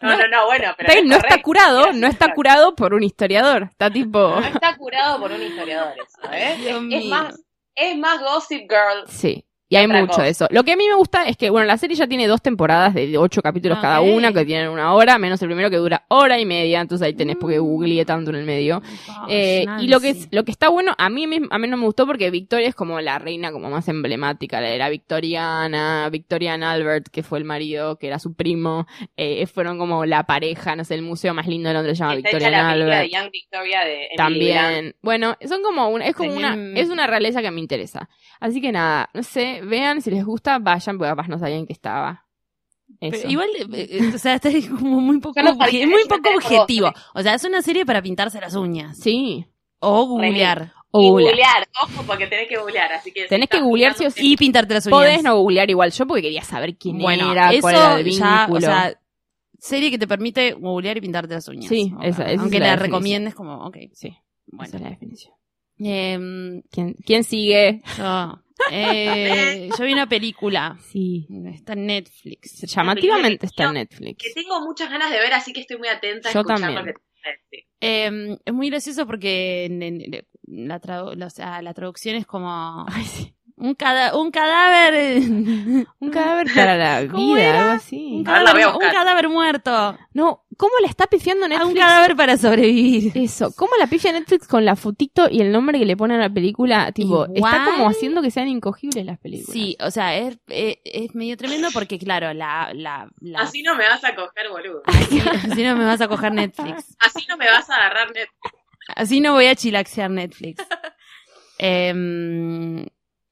No, 0.00 0.16
no, 0.16 0.28
no, 0.28 0.46
bueno, 0.46 0.74
pero 0.78 1.02
no 1.04 1.16
está 1.16 1.42
curado, 1.42 1.92
no 1.92 2.06
está 2.06 2.32
curado 2.32 2.74
por 2.74 2.94
un 2.94 3.02
historiador. 3.02 3.64
Está 3.64 3.90
tipo. 3.90 4.18
No 4.18 4.40
está 4.40 4.76
curado 4.76 5.20
por 5.20 5.30
un 5.30 5.42
historiador 5.42 5.94
eso, 5.98 6.32
¿eh? 6.32 6.56
Dios 6.60 6.76
es, 6.76 6.82
mío. 6.82 7.10
más, 7.10 7.40
es 7.74 7.98
más 7.98 8.20
Gossip 8.20 8.62
Girl. 8.62 9.06
Sí. 9.08 9.44
Y 9.72 9.76
hay 9.76 9.86
mucho 9.86 10.06
cosa. 10.08 10.24
de 10.24 10.28
eso. 10.30 10.46
Lo 10.50 10.64
que 10.64 10.72
a 10.72 10.76
mí 10.76 10.86
me 10.88 10.96
gusta 10.96 11.28
es 11.28 11.36
que, 11.36 11.48
bueno, 11.48 11.64
la 11.66 11.78
serie 11.78 11.96
ya 11.96 12.06
tiene 12.08 12.26
dos 12.26 12.42
temporadas 12.42 12.92
de 12.92 13.16
ocho 13.16 13.40
capítulos 13.40 13.78
cada 13.80 14.00
una, 14.00 14.32
que 14.32 14.44
tienen 14.44 14.68
una 14.68 14.92
hora, 14.94 15.16
menos 15.16 15.40
el 15.42 15.48
primero 15.48 15.70
que 15.70 15.76
dura 15.76 16.04
hora 16.08 16.38
y 16.40 16.44
media, 16.44 16.80
entonces 16.80 17.06
ahí 17.06 17.14
tenés 17.14 17.36
porque 17.36 17.58
googleé 17.58 18.04
tanto 18.04 18.30
en 18.30 18.36
el 18.36 18.44
medio. 18.44 18.82
Eh, 19.28 19.64
y 19.80 19.86
lo 19.86 20.00
que, 20.00 20.10
es- 20.10 20.28
lo 20.32 20.44
que 20.44 20.50
está 20.50 20.68
bueno, 20.68 20.92
a 20.98 21.08
mí, 21.08 21.24
a 21.50 21.58
mí 21.58 21.68
no 21.68 21.76
me 21.76 21.84
gustó 21.84 22.04
porque 22.06 22.30
Victoria 22.30 22.68
es 22.68 22.74
como 22.74 23.00
la 23.00 23.18
reina 23.20 23.52
como 23.52 23.70
más 23.70 23.86
emblemática, 23.88 24.60
la 24.60 24.70
era 24.70 24.88
victoriana, 25.30 26.08
Victorian 26.10 26.62
Albert, 26.62 27.08
que 27.08 27.22
fue 27.22 27.38
el 27.38 27.44
marido, 27.44 27.96
que 27.96 28.08
era 28.08 28.18
su 28.18 28.34
primo, 28.34 28.86
eh, 29.16 29.46
fueron 29.46 29.78
como 29.78 30.04
la 30.04 30.24
pareja, 30.24 30.74
no 30.76 30.84
sé, 30.84 30.94
el 30.96 31.02
museo 31.02 31.32
más 31.34 31.46
lindo 31.46 31.68
de 31.68 31.74
Londres 31.74 31.96
se 31.96 32.02
llama 32.04 32.14
Está 32.14 32.28
hecha 32.30 32.38
Victorian 32.38 32.64
la 32.64 32.70
Albert. 32.70 33.02
de 33.02 33.10
Young 33.10 33.30
Victoria 33.30 33.80
de 33.84 33.94
Emily 33.94 34.16
También, 34.16 34.96
bueno, 35.02 35.36
son 35.46 35.62
como 35.62 35.88
una, 35.88 36.06
es 36.06 36.14
como 36.16 36.32
una, 36.34 36.56
es 36.74 36.88
una 36.90 37.06
realeza 37.06 37.40
que 37.42 37.50
me 37.50 37.60
interesa. 37.60 38.08
Así 38.40 38.60
que 38.60 38.72
nada, 38.72 39.10
no 39.14 39.22
sé, 39.22 39.59
vean 39.64 40.00
si 40.02 40.10
les 40.10 40.24
gusta, 40.24 40.58
vayan, 40.58 40.98
porque 40.98 41.10
capaz 41.10 41.28
no 41.28 41.38
sabían 41.38 41.66
que 41.66 41.72
estaba. 41.72 42.26
Eso. 43.00 43.16
Pero 43.22 43.30
igual, 43.30 43.48
eh, 43.72 43.88
eh, 43.90 44.12
o 44.14 44.18
sea, 44.18 44.34
está 44.34 44.50
como 44.78 45.00
muy 45.00 45.20
poco, 45.20 45.40
no 45.42 45.54
sabía, 45.56 45.86
muy 45.86 46.04
poco 46.08 46.28
objetivo. 46.34 46.88
vos. 46.92 47.02
O 47.14 47.22
sea, 47.22 47.34
es 47.34 47.44
una 47.44 47.62
serie 47.62 47.86
para 47.86 48.02
pintarse 48.02 48.40
las 48.40 48.54
uñas. 48.54 48.98
Sí. 48.98 49.46
O 49.78 50.06
googlear. 50.06 50.72
O 50.90 51.00
Y 51.00 51.08
googlear. 51.08 51.30
googlear, 51.34 51.68
ojo, 51.84 52.02
porque 52.06 52.26
tenés 52.26 52.48
que 52.48 52.56
googlear, 52.58 52.92
así 52.92 53.12
que... 53.12 53.22
si 53.22 53.28
Tenés 53.28 53.48
que 53.48 53.60
googlear 53.60 53.94
sí 53.94 54.06
o 54.06 54.10
sí. 54.10 54.32
Y 54.32 54.36
pintarte 54.36 54.74
las 54.74 54.86
uñas. 54.86 54.98
Podés 54.98 55.22
no 55.22 55.36
googlear 55.38 55.70
igual 55.70 55.92
yo 55.92 56.06
porque 56.06 56.22
quería 56.22 56.42
saber 56.42 56.76
quién 56.76 56.98
bueno, 56.98 57.30
era, 57.32 57.50
eso 57.52 57.60
cuál 57.62 57.74
era 57.76 58.00
el 58.00 58.10
ya, 58.10 58.38
vínculo. 58.46 58.58
o 58.58 58.60
sea, 58.60 59.00
serie 59.58 59.90
que 59.92 59.98
te 59.98 60.08
permite 60.08 60.52
googlear 60.54 60.96
y 60.96 61.00
pintarte 61.00 61.32
las 61.34 61.46
uñas. 61.46 61.68
Sí, 61.68 61.92
O- 61.96 62.02
esa- 62.02 62.24
esa 62.24 62.32
es 62.32 62.40
Aunque 62.40 62.58
la 62.58 62.66
la, 62.66 62.72
definición. 62.72 62.92
recomiendes 62.92 63.34
como, 63.36 63.54
ok, 63.66 63.76
sí, 63.92 64.08
esa 64.08 64.18
bueno. 64.52 64.74
es 64.76 64.80
la 64.82 64.90
definición. 64.90 65.34
Em, 65.82 66.62
¿Quién, 66.70 66.94
quién 67.06 67.24
sigue? 67.24 67.80
yo, 67.96 68.38
eh, 68.70 69.70
yo 69.78 69.84
vi 69.84 69.92
una 69.92 70.08
película. 70.08 70.76
Sí. 70.90 71.26
Está 71.54 71.72
en 71.72 71.86
Netflix. 71.86 72.60
Llamativamente 72.62 73.46
está 73.46 73.64
en 73.64 73.74
Netflix. 73.74 74.22
Que 74.22 74.32
tengo 74.42 74.60
muchas 74.60 74.90
ganas 74.90 75.10
de 75.10 75.18
ver, 75.18 75.32
así 75.32 75.52
que 75.52 75.60
estoy 75.60 75.78
muy 75.78 75.88
atenta 75.88 76.28
a 76.28 76.32
Yo 76.32 76.40
escuchar 76.40 76.60
también. 76.60 76.94
que 76.94 77.28
a 77.28 77.32
decir. 77.32 77.66
Eh, 77.80 78.38
es 78.44 78.52
muy 78.54 78.68
gracioso 78.70 79.06
porque 79.06 79.64
en- 79.64 79.82
en- 79.82 80.26
la, 80.44 80.80
tradu- 80.80 81.14
la- 81.14 81.26
o 81.26 81.30
sea, 81.30 81.62
la 81.62 81.72
traducción 81.74 82.16
es 82.16 82.26
como 82.26 82.84
Ay, 82.88 83.04
sí. 83.04 83.34
Un, 83.60 83.74
cada- 83.74 84.16
un 84.16 84.30
cadáver. 84.30 85.22
Un 86.00 86.10
cadáver 86.10 86.46
para 86.54 86.76
la 86.76 87.08
¿Cómo 87.10 87.34
vida, 87.34 87.42
era? 87.44 87.58
algo 87.60 87.70
Un 87.72 87.76
así. 87.76 88.22
La 88.24 88.32
voy 88.52 88.62
cadáver, 88.62 88.66
un 88.74 88.90
cadáver 88.92 89.28
muerto. 89.28 89.98
No, 90.14 90.44
¿cómo 90.56 90.72
la 90.80 90.88
está 90.88 91.06
pifiando 91.06 91.44
A 91.44 91.48
Netflix? 91.48 91.68
un 91.70 91.76
cadáver 91.76 92.16
para 92.16 92.36
sobrevivir. 92.36 93.12
Eso, 93.16 93.52
¿cómo 93.56 93.72
la 93.78 93.86
pifia 93.86 94.12
Netflix 94.12 94.48
con 94.48 94.64
la 94.64 94.76
fotito 94.76 95.28
y 95.30 95.40
el 95.42 95.52
nombre 95.52 95.78
que 95.78 95.84
le 95.84 95.96
ponen 95.96 96.18
a 96.18 96.24
la 96.28 96.30
película? 96.34 96.90
Tipo, 96.92 97.26
está 97.34 97.64
como 97.66 97.88
haciendo 97.88 98.22
que 98.22 98.30
sean 98.30 98.48
incogibles 98.48 99.04
las 99.04 99.18
películas. 99.18 99.52
Sí, 99.52 99.76
o 99.80 99.90
sea, 99.90 100.16
es, 100.16 100.38
es, 100.48 100.78
es 100.84 101.14
medio 101.14 101.36
tremendo 101.36 101.68
porque, 101.72 101.98
claro, 101.98 102.32
la... 102.32 102.70
la, 102.74 103.08
la 103.20 103.40
Así 103.40 103.62
no 103.62 103.74
me 103.76 103.86
vas 103.86 104.02
a 104.04 104.14
coger, 104.14 104.48
boludo. 104.50 104.82
así, 104.86 105.20
así 105.50 105.62
no 105.64 105.76
me 105.76 105.84
vas 105.84 106.00
a 106.00 106.08
coger 106.08 106.32
Netflix. 106.32 106.96
Así 106.98 107.26
no 107.28 107.36
me 107.36 107.46
vas 107.50 107.68
a 107.70 107.76
agarrar 107.76 108.10
net. 108.12 108.28
Así 108.96 109.20
no 109.20 109.34
voy 109.34 109.46
a 109.46 109.54
chilaxear 109.54 110.10
Netflix. 110.10 110.64
Em, 111.62 112.86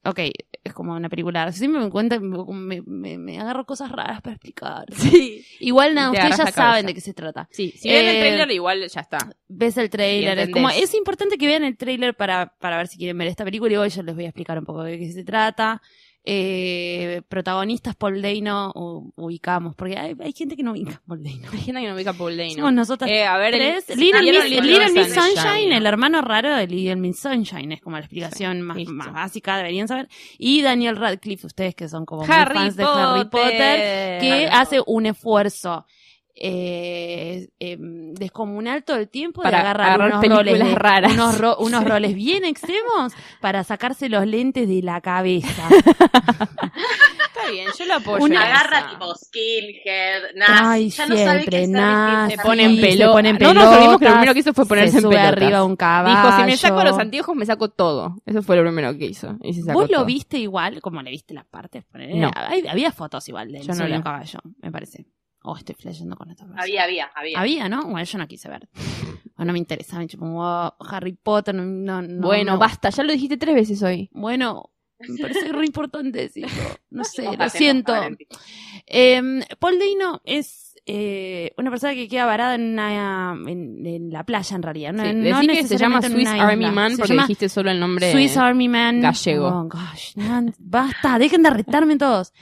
ok, 0.05 0.21
es 0.65 0.73
como 0.73 0.95
una 0.95 1.09
película. 1.09 1.51
Siempre 1.53 1.81
me 1.81 1.91
cuenta, 1.91 2.19
me, 2.21 2.83
me, 2.83 3.19
me 3.19 3.39
agarro 3.41 3.65
cosas 3.67 3.91
raras 3.93 4.21
para 4.23 4.35
explicar. 4.37 4.87
Sí. 4.95 5.45
Igual 5.61 5.95
nada, 5.95 6.13
Te 6.13 6.19
ustedes 6.19 6.37
ya 6.39 6.53
saben 6.53 6.87
de 6.87 6.95
qué 6.95 7.01
se 7.01 7.15
trata. 7.15 7.49
Sí, 7.51 7.73
si 7.77 7.89
ven 7.89 8.07
el 8.07 8.17
Eh, 8.17 8.21
trailer 8.21 8.51
igual 8.53 8.87
ya 8.89 9.01
está. 9.01 9.19
Ves 9.49 9.77
el 9.77 9.91
trailer, 9.91 10.39
es 10.39 10.51
como, 10.51 10.71
es 10.71 10.95
importante 10.95 11.39
que 11.39 11.47
vean 11.47 11.65
el 11.65 11.77
trailer 11.77 12.15
para, 12.15 12.55
para 12.59 12.77
ver 12.77 12.89
si 12.89 12.99
quieren 12.99 13.17
ver 13.19 13.29
esta 13.29 13.45
película 13.45 13.73
y 13.73 13.77
hoy 13.77 13.89
yo 13.91 14.03
les 14.03 14.15
voy 14.15 14.25
a 14.25 14.29
explicar 14.29 14.59
un 14.59 14.65
poco 14.65 14.83
de 14.83 14.99
qué 14.99 15.11
se 15.13 15.25
trata. 15.25 15.81
Eh, 16.25 17.23
protagonistas 17.29 17.97
Paul 17.97 18.21
Dano 18.21 18.71
u- 18.75 19.13
ubicamos, 19.17 19.75
porque 19.75 19.97
hay, 19.97 20.15
hay 20.21 20.33
gente 20.33 20.57
que 20.57 20.63
no 20.63 20.73
ubica 20.73 21.01
Paul 21.07 21.23
Dano. 21.23 21.49
Hay 21.53 21.59
gente 21.61 21.81
que 21.81 21.89
no 21.89 21.95
ubica 21.95 22.13
Paul 22.13 22.37
Dano. 22.37 22.53
Somos 22.55 22.73
nosotras 22.75 23.11
Eh, 23.11 23.25
a 23.25 23.39
ver, 23.39 23.55
el- 23.55 23.61
tres. 23.61 23.85
si 23.87 23.95
Little, 23.97 24.21
Miss, 24.21 24.45
Little 24.45 24.61
Little 24.67 24.85
Miss 24.93 24.95
Miss 24.95 25.15
Sunshine, 25.15 25.37
Sunshine. 25.43 25.73
el 25.73 25.87
hermano 25.87 26.21
raro 26.21 26.55
de 26.55 26.67
Little 26.67 26.97
Miss 26.97 27.21
Sunshine, 27.21 27.73
es 27.73 27.81
como 27.81 27.97
la 27.97 28.01
explicación 28.01 28.61
más, 28.61 28.77
más 28.89 29.13
básica, 29.13 29.57
deberían 29.57 29.89
saber. 29.89 30.09
Y 30.37 30.61
Daniel 30.61 30.97
Radcliffe, 30.97 31.47
ustedes 31.47 31.75
que 31.75 31.89
son 31.89 32.05
como 32.05 32.25
Harry 32.25 32.55
fans 32.55 32.77
de 32.77 32.85
Harry 32.85 33.25
Potter, 33.31 34.21
que 34.21 34.49
hace 34.53 34.81
un 34.87 35.07
esfuerzo 35.07 35.87
eh, 36.41 37.49
em, 37.59 38.15
descomunal 38.15 38.85
todo 38.85 38.97
el 38.99 39.09
tiempo 39.09 39.43
Para 39.43 39.59
de 39.59 39.63
agarrar 39.65 39.87
agarrar 39.89 40.09
unos 40.09 40.21
películas 40.21 40.47
roles, 40.47 40.69
de- 40.69 40.75
raras. 40.75 41.13
Unos, 41.13 41.39
ro- 41.39 41.57
unos 41.59 41.85
roles 41.85 42.15
bien 42.15 42.45
extremos 42.45 43.13
para 43.41 43.65
sacarse 43.65 44.09
los 44.09 44.27
lentes 44.27 44.69
de 44.69 44.83
la 44.83 45.01
cabeza. 45.01 45.69
Está 46.29 47.51
bien, 47.51 47.69
yo 47.79 47.87
lo 47.87 47.95
apoyo. 47.95 48.25
Una- 48.25 48.43
Agarra 48.47 48.91
tipo 48.91 49.15
skinhead, 49.15 50.23
nazi. 50.37 50.53
Ay, 50.65 50.89
ya 50.91 51.07
no 51.07 51.17
sabe 51.17 51.45
qué 51.45 51.51
siempre 51.51 51.67
nazi, 51.69 52.37
Se 52.37 52.43
pone 52.43 52.65
en 52.65 52.77
se 52.77 52.81
pelota. 52.83 53.13
pone 53.13 53.29
en 53.31 53.39
No 53.39 53.55
nos 53.55 53.65
olvidemos 53.65 53.79
que 53.79 53.85
lo 53.85 53.99
pelotas, 53.99 54.13
primero 54.15 54.35
que 54.35 54.41
hizo 54.41 54.55
fue 54.55 54.67
ponerse 54.67 54.91
se 54.93 54.99
en 54.99 55.09
pelotas. 55.11 55.33
arriba 55.33 55.65
un 55.65 55.77
caballo. 55.77 56.17
Dijo, 56.23 56.37
si 56.37 56.43
me 56.45 56.57
saco 56.57 56.85
los 56.85 56.99
anteojos 56.99 57.37
me 57.37 57.47
saco 57.47 57.69
todo. 57.71 58.17
Eso 58.27 58.43
fue 58.43 58.57
lo 58.57 58.63
primero 58.63 58.97
que 58.97 59.07
hizo. 59.07 59.37
Y 59.43 59.55
se 59.55 59.63
sacó 59.63 59.81
¿Vos 59.81 59.91
lo 59.91 60.05
viste 60.05 60.39
igual? 60.39 60.81
como 60.81 61.03
le 61.03 61.11
viste 61.11 61.35
las 61.35 61.45
partes? 61.47 61.85
No. 61.93 62.31
Hay- 62.35 62.67
había 62.67 62.93
fotos 62.93 63.29
igual 63.29 63.53
de 63.53 63.59
él 63.59 63.67
Yo 63.67 63.75
no 63.75 63.85
un 63.97 64.03
caballo, 64.03 64.39
me 64.61 64.71
parece. 64.71 65.07
Oh, 65.51 65.57
estoy 65.57 65.75
flasheando 65.75 66.15
con 66.17 66.31
esta 66.31 66.45
persona. 66.45 66.63
Había, 66.63 66.85
había, 66.85 67.11
había. 67.15 67.41
Había, 67.41 67.69
¿no? 67.69 67.85
Bueno, 67.85 68.05
yo 68.05 68.19
no 68.19 68.27
quise 68.29 68.49
ver. 68.49 68.69
O 69.41 69.45
no 69.45 69.53
me 69.53 69.59
interesaba. 69.61 70.01
Me 70.01 70.09
chupó 70.09 70.25
un 70.25 70.33
huevo. 70.33 70.75
Harry 70.81 71.13
Potter, 71.13 71.55
no, 71.55 71.63
no, 71.65 72.03
no- 72.03 72.27
Bueno, 72.27 72.53
no. 72.55 72.59
basta, 72.59 72.91
ya 72.91 73.05
lo 73.05 73.13
dijiste 73.13 73.37
tres 73.37 73.55
veces 73.55 73.81
hoy. 73.85 74.11
Bueno, 74.13 74.71
me 74.99 75.17
parece 75.17 75.53
re 75.53 75.65
importante 75.65 76.19
decirlo. 76.23 76.51
No 76.91 77.05
sé, 77.05 77.23
lo 77.23 77.33
Pasemos, 77.35 77.53
siento. 77.53 77.95
Eh, 78.87 79.23
Paul 79.61 79.79
Dano 79.79 80.21
es 80.25 80.75
eh, 80.87 81.53
una 81.57 81.71
persona 81.71 81.95
que 81.95 82.09
queda 82.09 82.25
varada 82.27 82.57
en, 82.57 82.73
una, 82.73 83.33
en, 83.47 83.87
en 83.87 84.11
la 84.11 84.25
playa, 84.25 84.57
en 84.57 84.63
realidad. 84.63 84.93
No, 84.93 85.05
Sí, 85.05 85.15
no 85.15 85.23
decí 85.39 85.47
que 85.47 85.67
se 85.69 85.77
llama 85.79 85.97
necesariamente 86.01 86.07
en 86.07 86.13
Swiss 86.13 86.29
Army 86.41 86.65
isla. 86.65 86.73
Man 86.73 86.91
Se 86.93 86.99
porque 86.99 87.15
dijiste 87.15 87.49
solo 87.49 87.71
el 87.71 87.79
nombre 87.79 88.11
Swiss 88.13 88.37
Army 88.37 88.69
Man. 88.69 89.01
gallego. 89.01 89.47
Oh, 89.47 89.65
gosh, 89.69 90.17
no, 90.17 90.53
basta, 90.59 91.19
dejen 91.19 91.43
de 91.45 91.51
retarme 91.51 91.97
todos. 91.97 92.33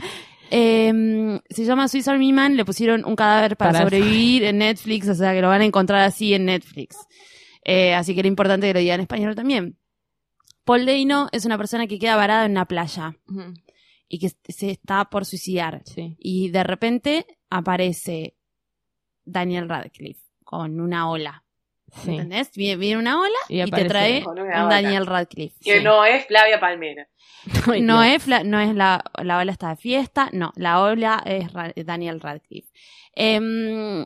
Eh, 0.51 1.41
se 1.51 1.65
llama 1.65 1.89
Swiss 1.89 2.09
Army 2.09 2.33
Man, 2.33 2.57
le 2.57 2.65
pusieron 2.65 3.05
un 3.05 3.17
cadáver 3.17 3.57
para, 3.57 3.73
Para- 3.73 3.85
sobrevivir 3.85 4.45
en 4.45 4.59
Netflix, 4.59 5.09
o 5.09 5.15
sea 5.15 5.33
que 5.33 5.41
lo 5.43 5.49
van 5.49 5.63
a 5.63 5.65
encontrar 5.65 6.03
así 6.03 6.35
en 6.35 6.45
Netflix. 6.47 6.97
Eh, 7.65 7.95
así 7.95 8.15
que 8.15 8.21
era 8.21 8.29
importante 8.29 8.69
que 8.69 8.75
lo 8.75 8.81
digan 8.81 9.01
en 9.01 9.03
español 9.03 9.35
también. 9.35 9.79
Paul 10.65 10.87
Dano 10.87 11.29
es 11.33 11.45
una 11.45 11.57
persona 11.59 11.87
que 11.87 11.99
queda 11.99 12.17
varada 12.17 12.45
en 12.45 12.53
una 12.53 12.67
playa 12.67 13.17
y 14.09 14.19
que 14.19 14.31
se 14.49 14.71
está 14.71 15.05
por 15.11 15.25
suicidar. 15.25 15.83
Sí. 15.85 16.17
Y 16.19 16.51
de 16.51 16.65
repente 16.65 17.27
aparece 17.51 18.37
Daniel 19.25 19.69
Radcliffe 19.69 20.23
con 20.45 20.81
una 20.81 21.09
ola. 21.11 21.45
Sí. 22.03 22.11
¿Entendés? 22.13 22.51
Viene, 22.55 22.77
viene 22.77 22.99
una 22.99 23.21
ola 23.21 23.39
Y 23.49 23.61
y, 23.63 23.71
te 23.71 23.85
trae 23.85 24.25
un. 24.27 24.35
Daniel 24.69 25.07
Radcliffe. 25.07 25.57
Que 25.63 25.79
Sí. 25.79 25.85
no 25.85 26.05
es 26.05 26.27
Flavia 26.27 26.59
Palmera. 26.61 27.09
No 27.83 28.03
Dios. 28.03 28.17
es, 28.17 28.27
fla- 28.27 28.45
no 28.45 28.59
es 28.61 28.75
la, 28.75 29.05
la 29.23 29.39
ola 29.39 29.53
está 29.53 29.69
de 29.71 29.77
fiesta, 29.77 30.29
no, 30.33 30.53
la 30.57 30.81
ola 30.83 31.23
es 31.25 31.53
Ra- 31.53 31.73
Daniel 31.77 32.21
Radcliffe. 32.21 32.69
Em, 33.15 34.05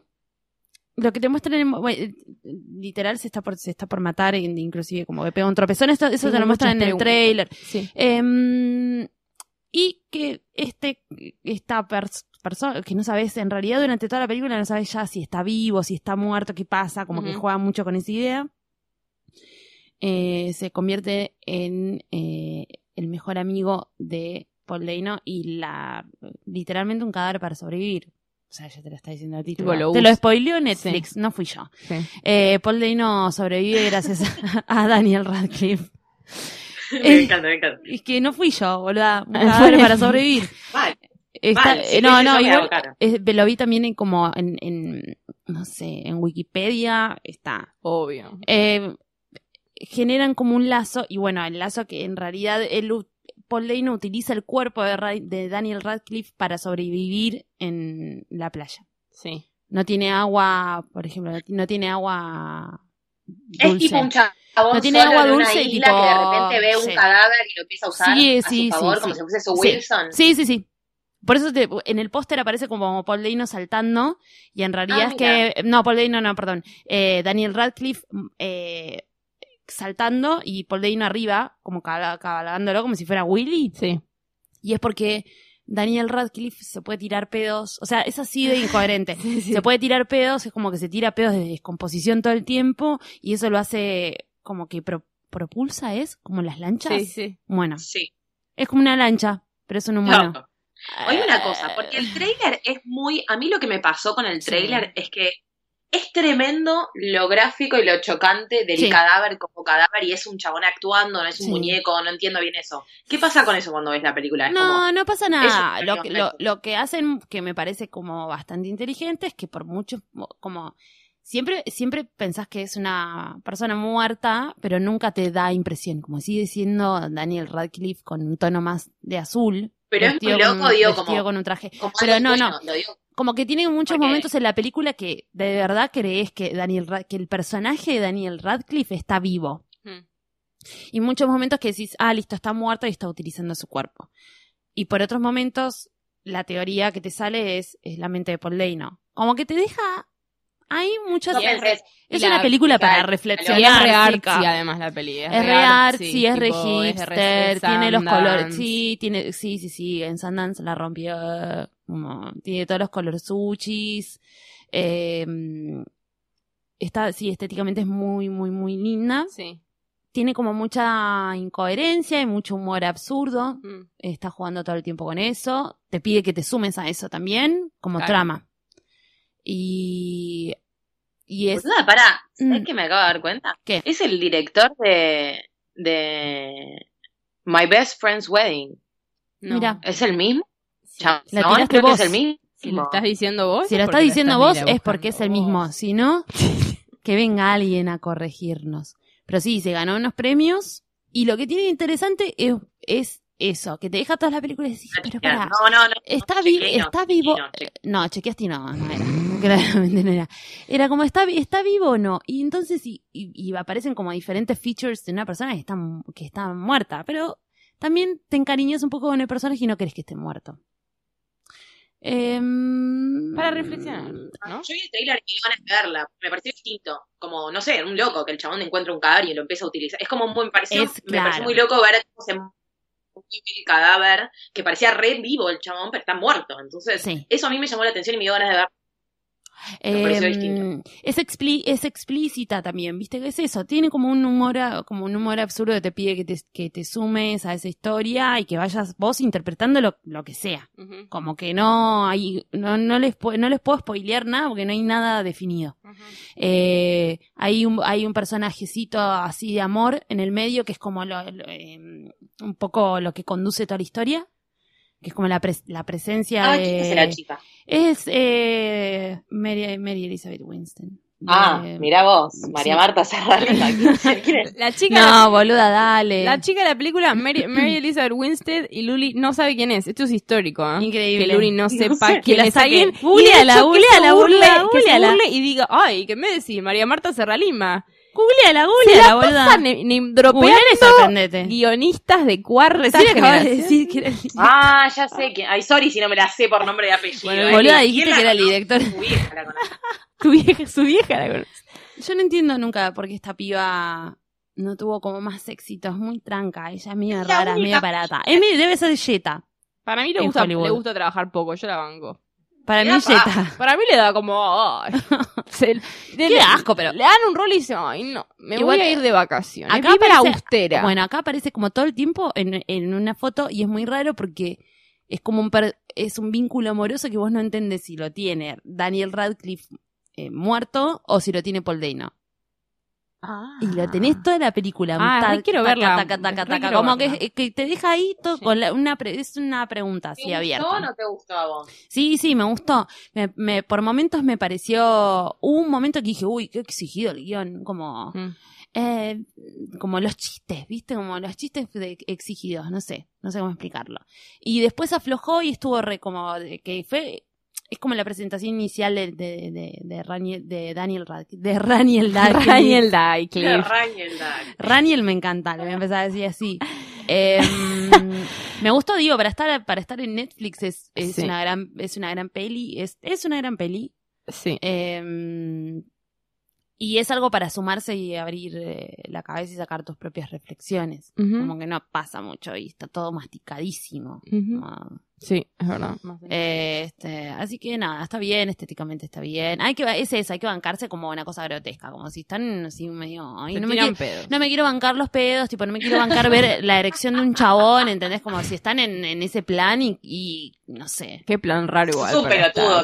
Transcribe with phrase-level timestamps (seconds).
[0.97, 2.13] lo que te muestran en, bueno,
[2.45, 5.89] literal se está por, se está por matar, in- inclusive como que pega un tropezón,
[5.91, 7.49] esto, eso te lo muestran en el trailer.
[7.55, 7.89] Sí.
[7.95, 9.09] Em,
[9.73, 11.03] y que este,
[11.43, 11.87] esta
[12.41, 15.43] persona, que no sabes, en realidad durante toda la película no sabes ya si está
[15.43, 18.49] vivo, si está muerto, qué pasa, como que juega mucho con esa idea.
[20.01, 22.67] Eh, se convierte en eh,
[22.97, 26.07] el mejor amigo de Paul Dano y la
[26.47, 28.09] literalmente un cadáver para sobrevivir.
[28.49, 29.73] O sea, ya te lo está diciendo el título.
[29.73, 30.17] Tipo, lo te lo usa.
[30.17, 31.71] spoileó Netflix, no fui yo.
[31.77, 31.95] sí.
[32.25, 35.91] Eh, Paul Dano sobrevive gracias a, a Daniel Radcliffe.
[36.93, 37.81] Me encanta, me encanta.
[37.85, 39.25] Es que no fui yo, boluda.
[39.27, 40.49] Un cadáver para sobrevivir.
[40.73, 40.99] Vale.
[41.33, 42.69] Está- Vale, si eh, no, no, igual
[42.99, 47.75] eh, lo vi también en como en, en, no sé, en Wikipedia está.
[47.83, 48.39] Obvio.
[48.47, 48.95] Eh,
[49.77, 52.61] generan como un lazo, y bueno, el lazo que en realidad
[52.91, 53.07] u-
[53.49, 58.87] Paul Dano utiliza el cuerpo de, Ra- de Daniel Radcliffe para sobrevivir en la playa.
[59.11, 59.47] Sí.
[59.69, 62.81] No tiene agua, por ejemplo, no ti- no tiene agua
[63.59, 63.79] Es dulce.
[63.89, 66.61] tipo un chabón No tiene solo agua en una dulce, isla tipo- que de repente
[66.61, 66.95] ve un sí.
[66.95, 69.53] cadáver y lo empieza a usar Sí, a sí, su favor como si fuese su.
[69.55, 70.13] Wilson.
[70.13, 70.67] Sí, sí, sí.
[71.25, 74.19] Por eso te- en el póster aparece como Paul Dano saltando
[74.55, 75.63] y en realidad Ah, es que...
[75.65, 76.65] No, Paul Dano no, perdón.
[76.87, 79.03] Eh, Daniel Radcliffe mm, eh,
[79.67, 83.73] saltando y Paul Dano arriba, como cabal- cabalgándolo como si fuera Willy.
[83.75, 84.01] Sí.
[84.63, 85.25] Y es porque
[85.67, 87.79] Daniel Radcliffe se puede tirar pedos.
[87.83, 89.17] O sea, es así de incoherente.
[89.23, 89.53] Sí, sí.
[89.53, 92.99] Se puede tirar pedos, es como que se tira pedos de descomposición todo el tiempo
[93.21, 96.17] y eso lo hace como que pro- propulsa, ¿es?
[96.17, 96.93] Como las lanchas.
[96.95, 97.39] Sí, sí.
[97.47, 98.13] Bueno, Sí.
[98.57, 100.33] es como una lancha, pero es un humano.
[100.33, 100.50] No.
[101.07, 103.25] Oye, una cosa, porque el trailer es muy.
[103.29, 104.51] A mí lo que me pasó con el Sí.
[104.51, 105.33] trailer es que
[105.93, 108.89] es tremendo lo gráfico y lo chocante del Sí.
[108.89, 111.51] cadáver como cadáver y es un chabón actuando, no es un Sí.
[111.51, 112.85] muñeco, no entiendo bien eso.
[113.09, 114.47] ¿Qué pasa con eso cuando ves la película?
[114.47, 115.83] Es No, como, no pasa nada.
[115.83, 119.65] Lo que, lo, lo que hacen, que me parece como bastante inteligente, es que por
[119.65, 120.01] muchos,
[120.39, 120.77] como,
[121.23, 126.01] siempre, siempre pensás que es una persona muerta, pero nunca te da impresión.
[126.03, 129.73] Como sigue siendo Daniel Radcliffe con un tono más de azul.
[129.91, 131.71] Pero es muy loco, digo, como- con un traje.
[131.79, 132.73] como Pero no, bueno, no.
[132.73, 132.97] digo.
[133.15, 136.87] Como que tiene muchos Porque- momentos en la película que de verdad crees que Daniel
[136.87, 139.67] Ra- que el personaje de Daniel Radcliffe está vivo.
[140.93, 144.11] Y muchos momentos que decís, ah, listo, está muerto y está utilizando su cuerpo.
[144.75, 145.89] Y por otros momentos,
[146.23, 149.01] la teoría que te sale es, es la mente de Paul Dano.
[149.15, 150.07] Como que te deja
[150.71, 151.37] hay muchas...
[152.09, 153.61] Es una película para reflexionar.
[153.61, 155.19] Y es re artsy, además, la peli.
[155.19, 160.03] Es, Es re artsy, es re hipster, tiene los colores, sí, tiene, sí, sí, sí,
[160.03, 161.15] en Sundance la rompió,
[161.87, 164.21] como, tiene todos los colores suchis,
[164.73, 165.27] eh,
[166.79, 169.61] está, sí, estéticamente es muy, muy, muy linda, Sí.
[170.13, 173.89] tiene como mucha incoherencia y mucho humor absurdo, Mm.
[173.99, 177.71] está jugando todo el tiempo con eso, te pide que te sumes a eso también,
[177.81, 178.11] como Claro.
[178.13, 178.47] trama.
[179.45, 180.55] Y,
[181.33, 182.65] y es, Boluda, pará, ¿sabes Mm.
[182.65, 183.59] qué me acabo de dar cuenta?
[183.65, 183.83] ¿Qué?
[183.85, 185.45] Es el director de,
[185.75, 186.87] de
[187.45, 188.81] My Best Friend's Wedding.
[189.41, 189.55] No.
[189.55, 189.79] Mira.
[189.83, 190.49] ¿Es el mismo?
[191.01, 191.91] La tiraste creo vos.
[191.99, 192.39] que es el mismo.
[192.57, 193.69] Si lo estás diciendo vos.
[193.69, 195.61] Si es lo porque estás diciendo vos es porque es el mismo.
[195.61, 195.75] vos.
[195.75, 196.25] Si no,
[197.03, 198.97] que venga alguien a corregirnos.
[199.25, 200.83] Pero sí, se ganó unos premios.
[201.13, 204.75] Y lo que tiene interesante es, es eso, que te deja todas las películas y
[204.75, 205.95] decís, pero pará, No, no, no.
[206.05, 207.37] está, vi- está vivo.
[207.37, 207.73] no, chequeé.
[207.85, 209.05] No, chequeaste y no, no era.
[209.41, 210.29] Claramente no era.
[210.69, 212.21] Era como, ¿está, está vivo o no?
[212.27, 215.75] Y entonces, y, y- y aparecen como diferentes features de una persona que está,
[216.15, 217.03] que está muerta.
[217.05, 217.39] Pero
[217.79, 220.59] también te encariñas un poco con el personaje y no crees que esté muerto.
[222.03, 224.63] Em, Para reflexionar, ¿no?
[224.63, 226.09] Yo vi el trailer y me ganas de verla.
[226.23, 226.99] Me pareció distinto.
[227.19, 229.69] Como, no sé, un loco que el chabón encuentra un cadáver y lo empieza a
[229.69, 230.01] utilizar.
[230.01, 231.45] Es como muy, me pareció, Es me pareció claro.
[231.45, 232.35] muy loco ver cómo se
[233.31, 236.59] el cadáver, que parecía re vivo el chabón, pero está muerto.
[236.61, 237.27] Entonces, Sí.
[237.29, 238.69] eso a mí me llamó la atención y me dio ganas de ver.
[239.83, 243.21] Pareció Em, es, expli- es explícita también, ¿viste?
[243.21, 243.67] ¿Qué es eso?
[243.67, 246.83] Tiene como un humor, como un humor absurdo que te pide que te, que te
[246.83, 250.71] sumes a esa historia y que vayas vos interpretando lo, lo que sea.
[251.11, 254.83] Como que no hay, no, no les no les puedo spoilear nada porque no hay
[254.83, 255.77] nada definido.
[256.37, 261.05] Eh, hay un, hay un personajecito así de amor en el medio que es como
[261.05, 262.09] lo, lo, em,
[262.43, 264.27] un poco lo que conduce toda la historia.
[265.03, 266.63] Que es como la, pres- la presencia Ah, de...
[266.63, 267.41] ¿quién es la chica?
[267.67, 271.01] Es eh, Mary, Mary Elizabeth Winston.
[271.27, 272.79] Ah, Eh, mira vos, María sí.
[272.79, 273.69] Marta Serralima.
[274.57, 275.01] La chica.
[275.25, 276.25] No, boluda, dale.
[276.25, 279.87] La chica de la película, Mary, Mary Elizabeth Winstead y Luli no sabe quién es.
[279.87, 280.83] Esto es histórico, ¿eh?
[280.83, 281.27] Increíble.
[281.27, 282.21] Que Luli no sepa sé.
[282.23, 282.93] quién Que la es alguien.
[282.93, 284.13] De burle, que se googleala.
[285.11, 286.63] burle y diga, ay, ¿qué me decís?
[286.63, 287.85] María Marta Serralima.
[288.13, 290.53] Googleala, googleala, la boluda.
[290.73, 291.45] y sorprendete.
[291.45, 295.49] guionistas de cuarta Recién acabas de decir que era el Ah, ya sé quién.
[295.49, 297.21] Ay, sorry si no me la sé por nombre de apellido.
[297.25, 297.53] Bueno, eh.
[297.53, 298.81] boluda, ¿Quién dijiste que era el director.
[298.83, 299.71] Tu vieja la conoce.
[300.19, 301.51] Tu vieja, su vieja la conoce.
[301.97, 304.19] Yo no entiendo nunca por qué esta piba
[304.57, 305.97] no tuvo como más éxitos.
[305.97, 306.71] Muy tranca.
[306.71, 308.23] Ella es medio Es la rara, medio barata.
[308.27, 309.45] Es medio- debe ser Jetta.
[309.85, 312.21] Para mí le gusta, le gusta trabajar poco, yo la banco.
[312.65, 312.91] Para mí.
[313.01, 313.55] Jetta.
[313.59, 314.41] Para mí le da como,
[314.83, 314.93] ay.
[315.47, 318.79] Se- le- Qué asco, pero- Le dan un rol y dice, ay, no, me Igual,
[318.79, 319.75] voy a ir de vacaciones.
[319.75, 320.83] acá parece- austera.
[320.83, 324.15] Bueno, acá aparece como todo el tiempo en, en una foto y es muy raro
[324.15, 324.59] porque
[325.09, 328.59] es como un per- es un vínculo amoroso que vos no entendés si lo tiene
[328.63, 329.75] Daniel Radcliffe
[330.17, 332.13] eh, muerto o si lo tiene Paul Dano.
[333.23, 333.59] Ah.
[333.61, 334.97] Y lo tenés toda la película.
[334.99, 335.95] Ah, quiero verla.
[335.97, 337.19] taca, taca, taca, quiero como verla.
[337.19, 338.45] que, que te deja ahí todo Sí.
[338.45, 340.65] con la- una pre- es una pregunta así ¿Te abierta.
[340.67, 341.69] gustó o no te gustó a vos?
[341.89, 342.89] Sí, sí, me gustó.
[343.13, 347.23] Me, me- por momentos me pareció, hubo un momento que dije, uy, qué exigido el
[347.25, 348.29] guion, como, Mm.
[348.73, 349.21] eh,
[349.79, 350.95] como los chistes, ¿viste?
[350.95, 353.99] Como los chistes de- exigidos, no sé, no sé cómo explicarlo.
[354.41, 357.25] Y después aflojó y estuvo re como, de- que fue,
[357.71, 362.13] es como la presentación inicial de, de, de, de, Raniel- de Daniel Radcliffe, de Raniel
[362.13, 362.47] Radcliffe.
[362.51, 363.63] Daniel Radcliffe.
[363.63, 364.13] Raniel.
[364.59, 366.59] Raniel me encanta, le voy a empezar a decir así.
[367.09, 367.41] Eh,
[368.63, 371.23] me gustó, digo, para estar, para estar en Netflix es, es Sí.
[371.23, 373.95] una gran, es una gran peli, es, es una gran peli.
[374.29, 374.59] Sí.
[374.61, 375.83] Eh,
[376.83, 381.13] y es algo para sumarse y abrir eh, la cabeza y sacar tus propias reflexiones.
[381.15, 384.23] Como que no pasa mucho y está todo masticadísimo.
[385.21, 385.97] Sí, es verdad.
[386.31, 389.61] eh, este, así que nada, está bien, estéticamente está bien.
[389.61, 392.89] Hay que, es eso, hay que bancarse como una cosa grotesca, como si están así
[392.89, 394.31] medio, ay, no me quiero- pedos.
[394.31, 397.21] no me quiero bancar los pedos, tipo, no me quiero bancar ver la erección de
[397.21, 398.23] un chabón, ¿entendés?
[398.23, 401.23] Como si están en, en ese plan y, y no sé.
[401.27, 402.15] Qué plan raro igual.
[402.17, 402.33] Estar,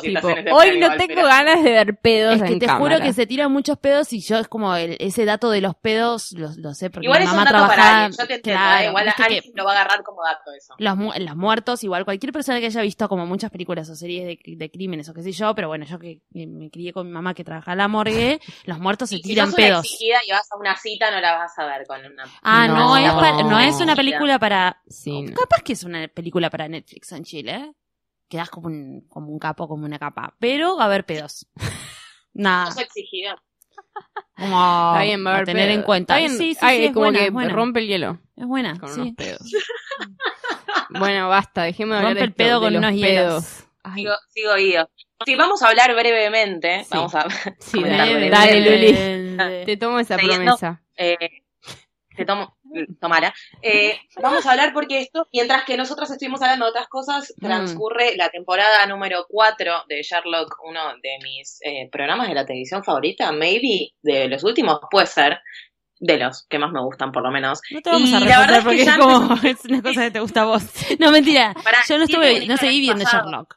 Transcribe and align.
si 0.00 0.08
estás 0.08 0.22
tipo, 0.22 0.28
en 0.30 0.38
ese 0.38 0.52
Hoy 0.52 0.66
plan 0.68 0.80
no 0.80 0.86
igual, 0.86 0.98
tengo 0.98 1.14
pero- 1.14 1.26
ganas 1.28 1.62
de 1.64 1.70
ver 1.70 1.96
pedos 2.00 2.34
Es 2.36 2.42
que 2.42 2.52
en 2.52 2.58
te 2.58 2.66
cámara. 2.66 2.96
juro 2.96 3.06
que 3.06 3.12
se 3.14 3.26
tiran 3.26 3.50
muchos 3.50 3.78
pedos 3.78 4.12
y 4.12 4.20
yo 4.20 4.36
es 4.38 4.48
como 4.48 4.74
el- 4.76 4.96
ese 5.00 5.24
dato 5.24 5.48
de 5.50 5.62
los 5.62 5.74
pedos, 5.74 6.32
lo, 6.32 6.50
lo 6.58 6.74
sé 6.74 6.90
porque 6.90 7.06
Igual 7.06 7.20
mi 7.20 7.24
es 7.24 7.30
un 7.30 7.36
mamá 7.38 7.50
dato 7.50 7.66
para. 7.66 8.08
Yo 8.10 8.26
te 8.26 8.34
entiendo, 8.34 8.60
claro, 8.60 8.84
eh, 8.84 8.88
igual 8.88 9.08
alguien 9.16 9.42
que 9.42 9.52
lo 9.54 9.64
va 9.64 9.70
a 9.72 9.74
agarrar 9.80 10.02
como 10.02 10.22
dato 10.22 10.52
eso. 10.54 10.74
los, 10.78 11.18
los 11.18 11.36
muertos, 11.36 11.82
igual 11.82 12.04
cualquier 12.04 12.25
persona 12.32 12.60
que 12.60 12.66
haya 12.66 12.82
visto 12.82 13.08
como 13.08 13.26
muchas 13.26 13.50
películas 13.50 13.88
o 13.90 13.94
series 13.96 14.24
de, 14.26 14.56
de 14.56 14.70
crímenes 14.70 15.08
o 15.08 15.14
qué 15.14 15.22
sé 15.22 15.32
yo, 15.32 15.54
pero 15.54 15.68
bueno, 15.68 15.84
yo 15.84 15.98
que, 15.98 16.20
me 16.32 16.70
crié 16.70 16.92
con 16.92 17.06
mi 17.06 17.12
mamá 17.12 17.34
que 17.34 17.44
trabaja 17.44 17.72
en 17.72 17.78
la 17.78 17.88
morgue, 17.88 18.40
los 18.64 18.78
muertos 18.78 19.08
se 19.10 19.16
Y 19.16 19.18
si 19.18 19.24
tiran 19.24 19.48
una 19.48 19.56
pedos. 19.56 19.84
exigida 19.84 20.18
y 20.26 20.30
vas 20.32 20.50
a 20.52 20.56
una 20.58 20.76
cita, 20.76 21.10
no 21.10 21.20
la 21.20 21.36
vas 21.38 21.58
a 21.58 21.66
ver 21.66 21.86
con 21.86 22.00
una. 22.04 22.24
Ah, 22.42 22.68
no, 22.68 22.74
No. 22.74 22.96
es 22.96 23.44
no 23.44 23.60
es 23.60 23.80
una 23.80 23.96
película 23.96 24.38
para. 24.38 24.82
Sí, 24.88 25.22
no. 25.22 25.34
Capaz 25.34 25.62
que 25.62 25.72
es 25.74 25.84
una 25.84 26.08
película 26.08 26.50
para 26.50 26.68
Netflix 26.68 27.12
en 27.12 27.24
Chile, 27.24 27.54
¿eh? 27.54 27.72
Quedás 28.28 28.50
como 28.50 28.66
un, 28.66 29.02
como 29.08 29.30
un 29.30 29.38
capo, 29.38 29.68
como 29.68 29.84
una 29.84 29.98
capa. 29.98 30.34
Pero 30.40 30.76
va 30.76 30.84
a 30.84 30.86
haber 30.86 31.06
pedos. 31.06 31.46
Nada. 32.34 32.72
Sos 32.72 32.82
exigida. 32.82 33.40
Como 34.36 34.92
Está 34.94 35.02
bien, 35.04 35.26
va 35.26 35.36
a 35.36 35.38
a 35.40 35.44
tener 35.44 35.66
pedos. 35.68 35.78
en 35.78 35.82
cuenta. 35.82 36.14
Está 36.18 36.26
bien, 36.28 36.38
Sí, 36.38 36.54
sí, 36.54 36.60
ay, 36.62 36.78
sí, 36.78 36.84
es 36.84 36.92
como 36.92 37.06
buena, 37.06 37.18
que 37.20 37.30
buena. 37.30 37.52
rompe 37.54 37.80
el 37.80 37.86
hielo 37.86 38.18
Es 38.36 38.46
buena, 38.46 38.78
con 38.78 38.88
sí. 38.90 39.00
unos 39.00 39.14
pedos. 39.14 39.40
bueno, 40.90 41.28
basta, 41.28 41.62
dejemos 41.62 41.92
de 41.94 41.96
hablar 41.98 42.10
Rompe 42.12 42.20
de 42.20 42.24
el 42.26 42.32
pedo 42.34 42.60
con 42.60 42.76
unos 42.76 42.92
pedos. 42.92 43.64
Sigo, 43.94 44.12
sigo 44.30 44.58
ido. 44.58 44.90
Sí, 45.24 45.34
vamos 45.36 45.62
a 45.62 45.68
hablar 45.68 45.94
brevemente. 45.94 46.82
Sí. 46.84 46.90
Vamos 46.90 47.14
a 47.14 47.26
sí, 47.60 47.82
dale, 47.82 48.14
brevemente. 48.14 48.30
dale, 48.30 49.36
Luli. 49.38 49.64
Te 49.64 49.76
tomo 49.76 49.98
esa 50.00 50.18
Siguiendo- 50.18 50.56
promesa. 50.56 50.82
Eh, 50.96 51.16
te 52.16 52.24
tomo, 52.26 52.55
tomara. 53.00 53.34
Eh, 53.62 53.98
vamos 54.22 54.44
a 54.46 54.50
hablar 54.52 54.72
porque 54.72 55.00
esto, 55.00 55.26
mientras 55.32 55.64
que 55.64 55.76
nosotros 55.76 56.10
estuvimos 56.10 56.42
hablando 56.42 56.64
de 56.66 56.70
otras 56.70 56.88
cosas, 56.88 57.32
Mm. 57.38 57.46
transcurre 57.46 58.16
la 58.16 58.28
temporada 58.30 58.86
número 58.86 59.26
4 59.28 59.84
de 59.88 60.02
Sherlock, 60.02 60.56
uno 60.64 60.80
de 61.02 61.18
mis 61.22 61.58
eh, 61.62 61.88
programas 61.90 62.28
de 62.28 62.34
la 62.34 62.44
televisión 62.46 62.82
favorita, 62.84 63.32
maybe 63.32 63.90
de 64.02 64.28
los 64.28 64.42
últimos, 64.44 64.78
puede 64.90 65.06
ser, 65.06 65.38
de 65.98 66.18
los 66.18 66.46
que 66.48 66.58
más 66.58 66.70
me 66.72 66.80
gustan 66.82 67.10
por 67.10 67.22
lo 67.22 67.30
menos. 67.30 67.60
No 67.70 67.80
te 67.80 67.90
vamos 67.90 68.08
Y 68.10 68.14
a 68.14 68.20
la 68.20 68.38
verdad 68.40 68.54
responder 68.56 68.80
es 68.80 68.94
que 68.94 69.00
porque 69.00 69.14
es 69.14 69.18
como 69.20 69.34
es 69.48 69.64
una 69.64 69.82
cosa 69.82 70.02
que 70.02 70.10
te 70.10 70.20
gusta 70.20 70.42
a 70.42 70.44
vos. 70.44 70.62
No, 70.98 71.10
mentira. 71.10 71.54
Pará, 71.64 71.78
Yo 71.88 71.96
no 71.98 72.04
estuve, 72.04 72.46
no 72.46 72.56
seguí 72.58 72.80
viendo 72.80 73.04
pasado. 73.04 73.24
Sherlock. 73.24 73.56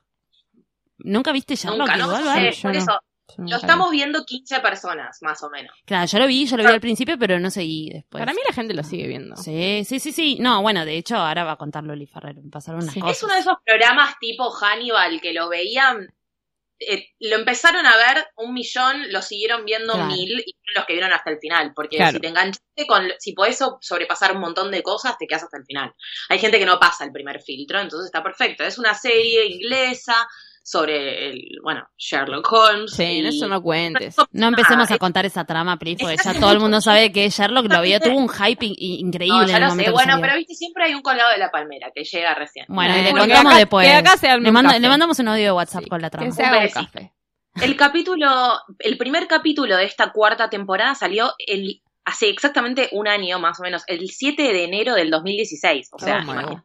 ¿Nunca 0.99 1.31
viste 1.31 1.55
Sherlock 1.55 1.79
Nunca, 1.79 1.97
no 1.97 2.19
igual, 2.19 2.53
sé, 2.53 2.61
por 2.61 2.71
no. 2.73 2.77
eso. 2.79 2.99
Yo 3.47 3.55
Lo 3.55 3.57
estamos 3.57 3.91
viendo 3.91 4.23
15 4.25 4.59
personas, 4.59 5.17
más 5.21 5.41
o 5.43 5.49
menos. 5.49 5.73
Claro, 5.85 6.05
yo 6.07 6.19
lo 6.19 6.27
vi, 6.27 6.45
yo 6.45 6.57
lo 6.57 6.63
vi 6.63 6.69
al 6.69 6.81
principio, 6.81 7.17
pero 7.19 7.39
no 7.39 7.49
seguí 7.49 7.89
después. 7.91 8.19
Para 8.21 8.33
mí 8.33 8.39
la 8.47 8.53
gente 8.53 8.73
lo 8.73 8.83
sigue 8.83 9.07
viendo. 9.07 9.35
Sí, 9.35 9.83
sí, 9.85 9.99
sí, 9.99 10.11
sí. 10.11 10.37
No, 10.39 10.61
bueno, 10.61 10.85
de 10.85 10.97
hecho, 10.97 11.15
ahora 11.17 11.43
va 11.43 11.53
a 11.53 11.57
contar 11.57 11.83
Loli 11.83 12.07
Ferrer. 12.07 12.35
Me 12.37 12.49
pasaron 12.49 12.81
unas 12.81 12.93
Sí. 12.93 12.99
cosas. 12.99 13.17
Es 13.17 13.23
uno 13.23 13.33
de 13.33 13.39
esos 13.39 13.57
programas 13.65 14.15
tipo 14.19 14.49
Hannibal 14.51 15.19
que 15.21 15.33
lo 15.33 15.49
veían, 15.49 16.07
eh, 16.81 17.09
lo 17.19 17.35
empezaron 17.35 17.85
a 17.85 17.97
ver 17.97 18.25
un 18.37 18.53
millón, 18.53 19.11
lo 19.11 19.21
siguieron 19.21 19.65
viendo 19.65 19.93
Claro. 19.93 20.07
mil 20.07 20.29
y 20.39 20.53
fueron 20.61 20.75
los 20.75 20.85
que 20.85 20.93
vieron 20.93 21.11
hasta 21.11 21.29
el 21.29 21.37
final. 21.39 21.73
Porque 21.75 21.97
Claro. 21.97 22.13
si 22.13 22.19
te 22.21 22.27
enganchaste 22.29 22.87
con, 22.87 23.05
si 23.19 23.33
podés 23.33 23.57
so- 23.57 23.79
sobrepasar 23.81 24.31
un 24.33 24.39
montón 24.41 24.71
de 24.71 24.81
cosas, 24.81 25.17
te 25.17 25.27
quedas 25.27 25.43
hasta 25.43 25.57
el 25.57 25.65
final. 25.65 25.93
Hay 26.29 26.39
gente 26.39 26.57
que 26.57 26.65
no 26.65 26.79
pasa 26.79 27.03
el 27.03 27.11
primer 27.11 27.41
filtro, 27.41 27.79
entonces 27.81 28.05
está 28.05 28.23
perfecto. 28.23 28.63
Es 28.63 28.77
una 28.77 28.93
serie 28.93 29.45
inglesa 29.47 30.25
sobre 30.69 31.29
el, 31.29 31.57
bueno, 31.63 31.87
Sherlock 31.97 32.51
Holmes. 32.51 32.91
Sí, 32.93 33.01
en 33.03 33.25
y- 33.25 33.27
eso 33.29 33.47
no 33.47 33.59
cuentes. 33.61 34.15
No 34.31 34.49
empecemos 34.49 34.91
Ah, 34.91 34.93
a 34.93 34.97
contar 34.99 35.25
esa 35.25 35.43
trama, 35.43 35.77
Pri, 35.79 35.95
porque 35.95 36.17
ya 36.23 36.39
todo 36.39 36.51
el 36.51 36.59
mundo 36.59 36.79
sabe 36.79 37.11
que 37.11 37.27
Sherlock 37.29 37.65
lo 37.71 37.77
había, 37.77 37.99
tuvo 37.99 38.17
un 38.17 38.29
hype 38.29 38.65
in- 38.65 38.75
increíble 39.07 39.35
No, 39.37 39.41
en 39.43 39.47
ya 39.49 39.55
el 39.57 39.63
lo 39.63 39.69
momento 39.69 39.89
sé. 39.91 39.93
Bueno, 40.05 40.17
pero 40.21 40.35
viste, 40.35 40.53
siempre 40.53 40.83
hay 40.83 40.93
un 40.93 41.01
colado 41.01 41.31
de 41.31 41.37
la 41.39 41.49
palmera 41.49 41.89
que 41.95 42.03
llega 42.03 42.35
recién. 42.35 42.65
Bueno, 42.69 42.95
y 42.97 43.01
le 43.01 43.11
contamos 43.11 43.45
acá- 43.53 43.57
después. 43.57 43.87
le, 44.41 44.51
manda- 44.51 44.77
le 44.77 44.89
mandamos 44.89 45.17
un 45.17 45.27
audio 45.29 45.43
de 45.45 45.51
WhatsApp 45.53 45.83
Sí, 45.85 45.89
con 45.89 46.01
la 46.01 46.09
trama. 46.11 46.29
Que. 46.95 47.11
El 47.63 47.75
capítulo, 47.75 48.27
el 48.77 48.97
primer 48.97 49.27
capítulo 49.27 49.75
de 49.75 49.85
esta 49.85 50.11
cuarta 50.11 50.49
temporada 50.51 50.93
salió 50.93 51.31
el, 51.47 51.81
hace 52.05 52.29
exactamente 52.29 52.89
un 52.91 53.07
año 53.07 53.39
más 53.39 53.59
o 53.59 53.63
menos, 53.63 53.83
el 53.87 54.09
7 54.11 54.43
de 54.53 54.63
enero 54.65 54.93
del 54.93 55.09
2016. 55.09 55.89
O 55.93 55.99
sea, 55.99 56.23
Oh. 56.27 56.63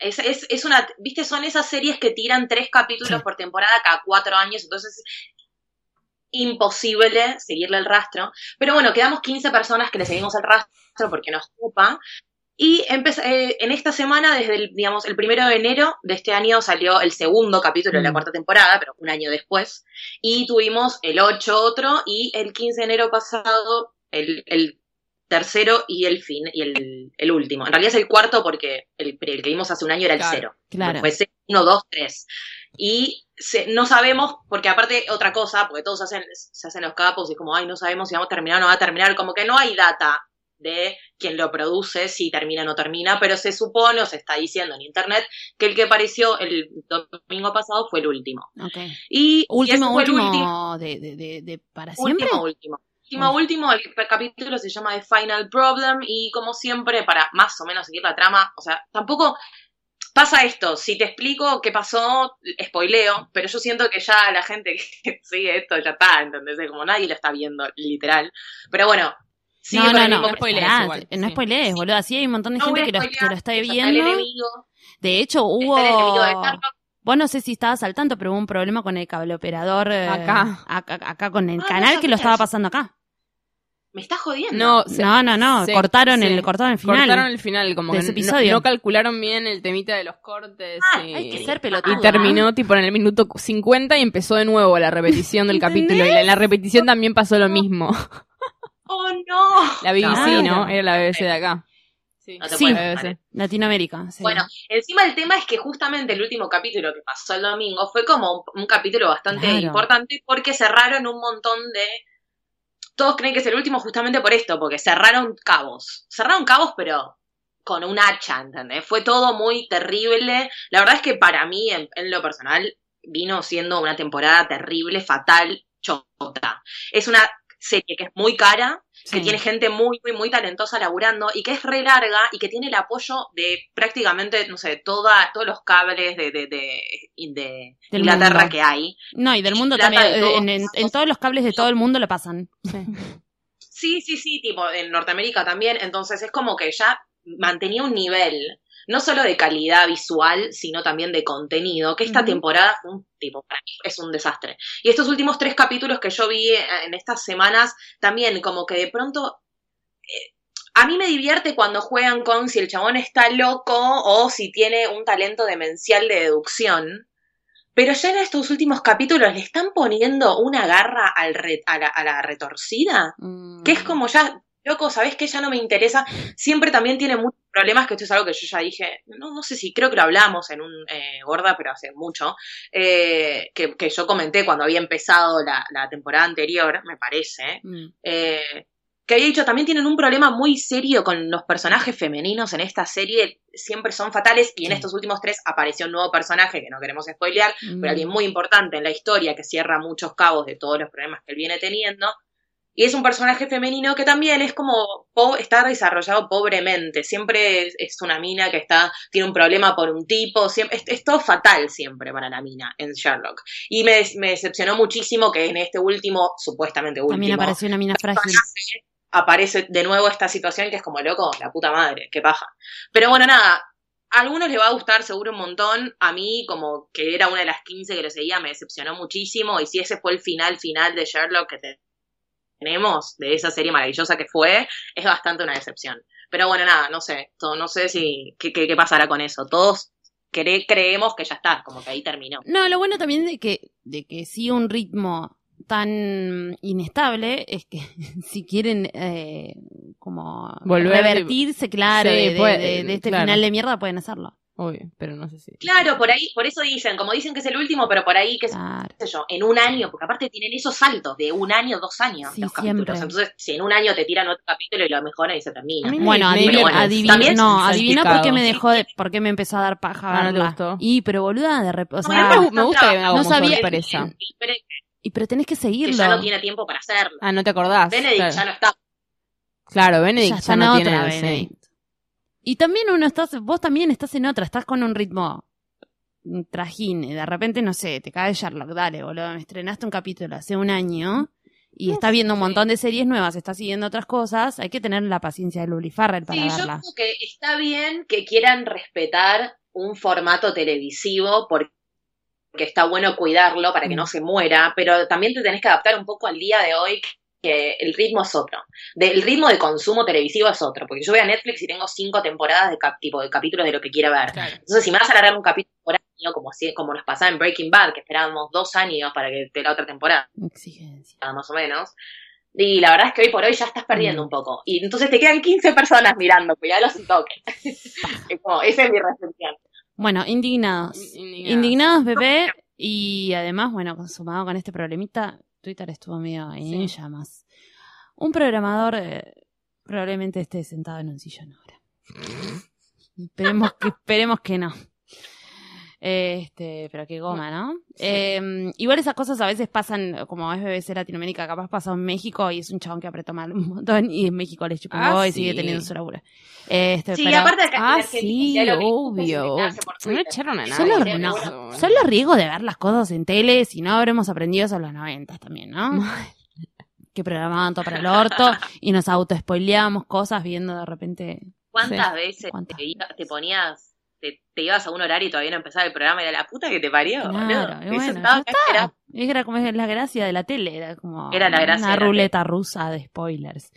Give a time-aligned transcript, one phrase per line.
[0.00, 3.22] Es, es, es una, viste, son esas series que tiran tres capítulos Sí.
[3.22, 5.04] por temporada cada cuatro años, entonces es
[6.32, 8.30] imposible seguirle el rastro.
[8.58, 11.98] Pero bueno, quedamos 15 personas que le seguimos el rastro porque nos ocupa.
[12.56, 16.60] Y eh, en esta semana, desde el, digamos, el primero de enero de este año
[16.60, 18.12] salió el segundo capítulo de la Mm.
[18.12, 19.84] cuarta temporada, pero un año después.
[20.20, 24.79] Y tuvimos el 8 otro y el 15 de enero pasado el, el
[25.30, 27.64] tercero y el fin y el, el último.
[27.64, 30.20] En realidad es el cuarto porque el, el que vimos hace un año era el
[30.20, 30.54] Claro, cero.
[30.68, 31.00] Claro.
[31.00, 31.12] Fue
[31.46, 32.26] 1, 2, 3.
[32.76, 37.30] Y se- no sabemos, porque aparte otra cosa, porque todos hacen, se hacen los capos
[37.30, 39.32] y como, ay, no sabemos si vamos a terminar o no va a terminar, como
[39.32, 40.20] que no hay data
[40.58, 44.34] de quien lo produce, si termina o no termina, pero se supone o se está
[44.34, 45.24] diciendo en internet
[45.56, 48.42] que el que apareció el domingo pasado fue el último.
[48.60, 48.76] Ok.
[49.08, 52.26] Y y Último, fue el último, último, de, de, de, para siempre.
[52.26, 52.78] último, último.
[53.10, 57.64] Último, último, el capítulo se llama The Final Problem y como siempre, para más o
[57.64, 59.36] menos seguir la trama, o sea, tampoco
[60.14, 64.76] pasa esto, si te explico qué pasó, spoileo, pero yo siento que ya la gente
[65.02, 66.56] que sigue esto ya está, ¿entendés?
[66.68, 68.30] Como nadie lo está viendo, literal.
[68.70, 69.12] Pero bueno,
[69.60, 71.32] sigue no, no, el no, no spoilees igual, no sí.
[71.32, 71.96] spoilees, boludo.
[71.96, 74.04] Así hay un montón de No gente que lo, que lo está viendo.
[75.00, 75.76] De hecho, hubo.
[77.02, 79.90] Vos no sé si estabas al tanto, pero hubo un problema con el cable operador.
[79.90, 80.58] eh, Acá.
[80.66, 80.98] acá.
[81.00, 82.94] acá con el Ah, no canal que lo estaba pasando acá.
[83.92, 84.56] Me estás jodiendo.
[84.56, 85.64] No, se- no, no, no.
[85.66, 86.96] se- cortaron, se- el, cortaron el final.
[86.98, 88.52] Cortaron el final, como de que ese no- episodio.
[88.52, 90.80] No, calcularon bien el temita de los cortes.
[90.94, 91.94] Ah, y, Hay que ser pelotudo.
[91.94, 96.04] y terminó tipo en el minuto 50 y empezó de nuevo la repetición del capítulo.
[96.06, 97.90] Y en la repetición también pasó lo mismo.
[98.92, 99.50] Oh, no.
[99.84, 100.42] La BBC, Claro.
[100.42, 100.68] ¿no?
[100.68, 101.64] Era la BBC de acá.
[102.18, 102.64] Sí, No te Sí.
[102.72, 103.18] puedes.
[103.30, 104.10] Latinoamérica.
[104.10, 104.20] sí.
[104.22, 108.04] Bueno, encima el tema es que justamente el último capítulo que pasó el domingo fue
[108.04, 109.60] como un, un capítulo bastante Claro.
[109.66, 111.84] importante porque cerraron un montón de...
[113.00, 116.04] Todos creen que es el último justamente por esto, porque cerraron cabos.
[116.10, 117.16] Cerraron cabos, pero
[117.64, 118.84] con un hacha, ¿entendés?
[118.84, 120.50] Fue todo muy terrible.
[120.68, 125.64] La verdad es que para mí, en, lo personal, vino siendo una temporada terrible, fatal,
[125.80, 126.62] chota.
[126.92, 127.26] Es una
[127.58, 129.22] serie que es muy cara, que Sí.
[129.22, 132.68] tiene gente muy, muy, muy talentosa laburando y que es re larga y que tiene
[132.68, 136.82] el apoyo de prácticamente, no sé, toda, todos los cables de, de, de,
[137.16, 138.50] de Inglaterra mundo.
[138.52, 138.96] que hay.
[139.12, 140.14] No, y del mundo Plata también.
[140.14, 140.92] de todos En, en- en lados.
[140.92, 142.48] todos los cables de todo el mundo lo pasan.
[143.58, 145.78] Sí, sí, sí, tipo en Norteamérica también.
[145.80, 151.12] Entonces es como que ya mantenía un nivel, no solo de calidad visual, sino también
[151.12, 154.56] de contenido, que esta temporada fue un tipo, para mí es un desastre.
[154.82, 158.74] Y estos últimos tres capítulos que yo vi eh, en estas semanas, también como que
[158.74, 159.40] de pronto...
[160.02, 160.34] eh,
[160.74, 164.86] a mí me divierte cuando juegan con si el chabón está loco o si tiene
[164.86, 167.08] un talento demencial de deducción.
[167.74, 171.88] Pero ya en estos últimos capítulos le están poniendo una garra al re- a, la,
[171.88, 173.62] a la retorcida Mm.
[173.64, 176.04] que es como ya, loco, ¿sabés que Ya no me interesa.
[176.36, 179.42] Siempre también tiene muchos problemas, que esto es algo que yo ya dije, no, no
[179.42, 182.36] sé si creo que lo hablamos en un eh, gorda, pero hace mucho,
[182.70, 187.86] eh, que, que yo comenté cuando había empezado la, la temporada anterior, me parece, Mm.
[188.02, 188.66] eh,
[189.06, 192.86] que había dicho, también tienen un problema muy serio con los personajes femeninos en esta
[192.86, 194.74] serie, siempre son fatales, y en Sí.
[194.76, 197.80] estos últimos tres apareció un nuevo personaje que no queremos spoilear, Mm.
[197.80, 201.22] pero alguien muy importante en la historia que cierra muchos cabos de todos los problemas
[201.26, 202.06] que él viene teniendo.
[202.74, 207.02] Y es un personaje femenino que también es como, po- está desarrollado pobremente.
[207.04, 210.48] Siempre es, una mina que está, tiene un problema por un tipo.
[210.48, 213.42] Siempre, es, es todo fatal siempre para la mina en Sherlock.
[213.68, 218.32] Y me, decepcionó muchísimo que en este último, supuestamente último, También apareció una mina frágil.
[219.12, 222.46] aparece de nuevo esta situación que es como loco, la puta madre, qué paja.
[222.92, 223.62] Pero bueno, nada,
[224.12, 225.94] a algunos les va a gustar seguro un montón.
[226.00, 229.60] A mí, como que era una de las 15 que lo seguía, me decepcionó muchísimo.
[229.60, 231.80] Y si ese fue el final final de Sherlock que te-
[232.60, 235.96] tenemos, de esa serie maravillosa que fue, es bastante una decepción.
[236.30, 239.46] Pero bueno, nada, no sé, no sé si qué, qué- qué pasará con eso.
[239.46, 239.90] Todos
[240.32, 242.38] cre- creemos que ya está, como que ahí terminó.
[242.44, 247.80] No, lo bueno también de que, de que sigue un ritmo tan inestable es que
[248.24, 249.54] si quieren eh,
[249.98, 253.24] como Volver- revertirse, claro, Sí, de, de- puede- de- de este claro.
[253.24, 254.36] final de mierda pueden hacerlo.
[254.62, 255.52] Obvio, pero no sé si.
[255.52, 258.38] Claro, por ahí, por eso dicen, como dicen que es el último, pero por ahí
[258.38, 258.86] que Claro.
[258.98, 261.98] qué sé yo, en un año, porque aparte tienen esos saltos de un año, dos
[262.02, 262.84] años Sí, los siempre.
[262.84, 263.16] capítulos.
[263.18, 265.90] Entonces, si en un año te tiran otro capítulo y lo mejoran y se termina.
[265.98, 269.30] Bueno, adivina, bueno, también no, es adivina por qué me dejó de, por qué me
[269.30, 270.46] empezó a dar paja Ah, ¿no te verla.
[270.48, 270.76] gustó?
[270.78, 273.24] Y pero boluda, de repente, o No, sea, me, me gusta que me haga no
[273.24, 274.12] sabía- sorpresa.
[274.38, 274.52] Pero
[275.02, 275.96] y pero tenés que que seguirlo.
[275.96, 277.16] ya no tiene tiempo para hacerlo.
[277.22, 277.88] Ah, ¿no te acordás?
[277.88, 278.34] Benedict claro.
[278.34, 278.74] ya no está.
[279.64, 281.48] Claro, Benedict ya ya, no otra, tiene...
[282.42, 285.44] Y también uno estás, vos también estás en otra, estás con un ritmo
[286.22, 289.90] un trajín, y de repente, no sé, te cae Sherlock, dale, boludo, me estrenaste un
[289.90, 291.30] capítulo hace un año
[291.72, 295.02] y estás viendo un montón de series nuevas, estás siguiendo otras cosas, hay que tener
[295.04, 299.56] la paciencia de Luli Farrell para Sí, yo creo que está bien que quieran respetar
[299.72, 301.70] un formato televisivo porque
[302.58, 303.98] está bueno cuidarlo para que Mm.
[303.98, 307.00] no se muera, pero también te tenés que adaptar un poco al día de hoy
[307.42, 308.58] que el ritmo es otro.
[308.96, 312.20] El ritmo de consumo televisivo es otro, porque yo voy a Netflix y tengo cinco
[312.22, 314.32] temporadas de cap- tipo de capítulos de lo que quiera ver.
[314.32, 314.52] Claro.
[314.54, 317.30] Entonces, si me vas a alargar un capítulo por año, como, así, como nos pasaba
[317.30, 321.18] en Breaking Bad, que esperábamos dos años para que esté la otra temporada, Exigencia.
[321.32, 321.90] más o menos.
[322.52, 324.24] Y la verdad es que hoy por hoy ya estás perdiendo Mm.
[324.24, 324.62] un poco.
[324.64, 327.42] Y entonces te quedan 15 personas mirando, cuidalos y toquen.
[327.64, 329.54] es como, esa es mi reflexión.
[329.96, 330.96] Bueno, indignados.
[331.14, 331.52] Indignados.
[331.54, 332.52] Indignados, bebé.
[332.76, 336.86] Y además, bueno, consumado con este problemita, Twitter estuvo medio en Sí.
[336.88, 337.46] llamas.
[338.16, 339.34] Un programador eh,
[339.82, 341.80] probablemente esté sentado en un sillón ahora.
[343.16, 344.72] esperemos que, esperemos que no.
[346.02, 347.74] Este, pero qué goma, ¿no?
[347.98, 352.50] Eh, igual esas cosas a veces pasan, como es BBC Latinoamérica, capaz pasa en México
[352.50, 355.18] y es un chabón que apretó mal un montón y en México le chupa un
[355.18, 355.40] Ah, y sí.
[355.40, 356.22] sigue teniendo su laburo.
[356.68, 359.58] Este, Sí, pero- aparte en Ah, sí, que obvio.
[359.58, 360.98] es quedarse por No echaron a Son nadie.
[361.04, 361.72] los, Sí, no, seguro.
[361.78, 364.82] son los riesgos de ver las cosas en tele si no habremos aprendido eso en
[364.82, 366.02] los 90 también, ¿no?
[367.12, 371.40] que programaban todo para el orto y nos auto-spoileábamos cosas viendo de repente.
[371.72, 372.14] ¿Cuántas Sí.
[372.14, 373.89] veces ¿Cuántas te, iba- te ponías,
[374.20, 376.22] te, te ibas a un horario y todavía no empezaba el programa?
[376.22, 377.32] Era la puta que te parió, Claro,
[377.76, 377.92] boludo.
[377.92, 378.94] y Eso bueno, acá esperando.
[379.12, 382.44] Era como es la gracia de la tele, era como Era la gracia una ruleta
[382.44, 383.70] rusa de spoilers.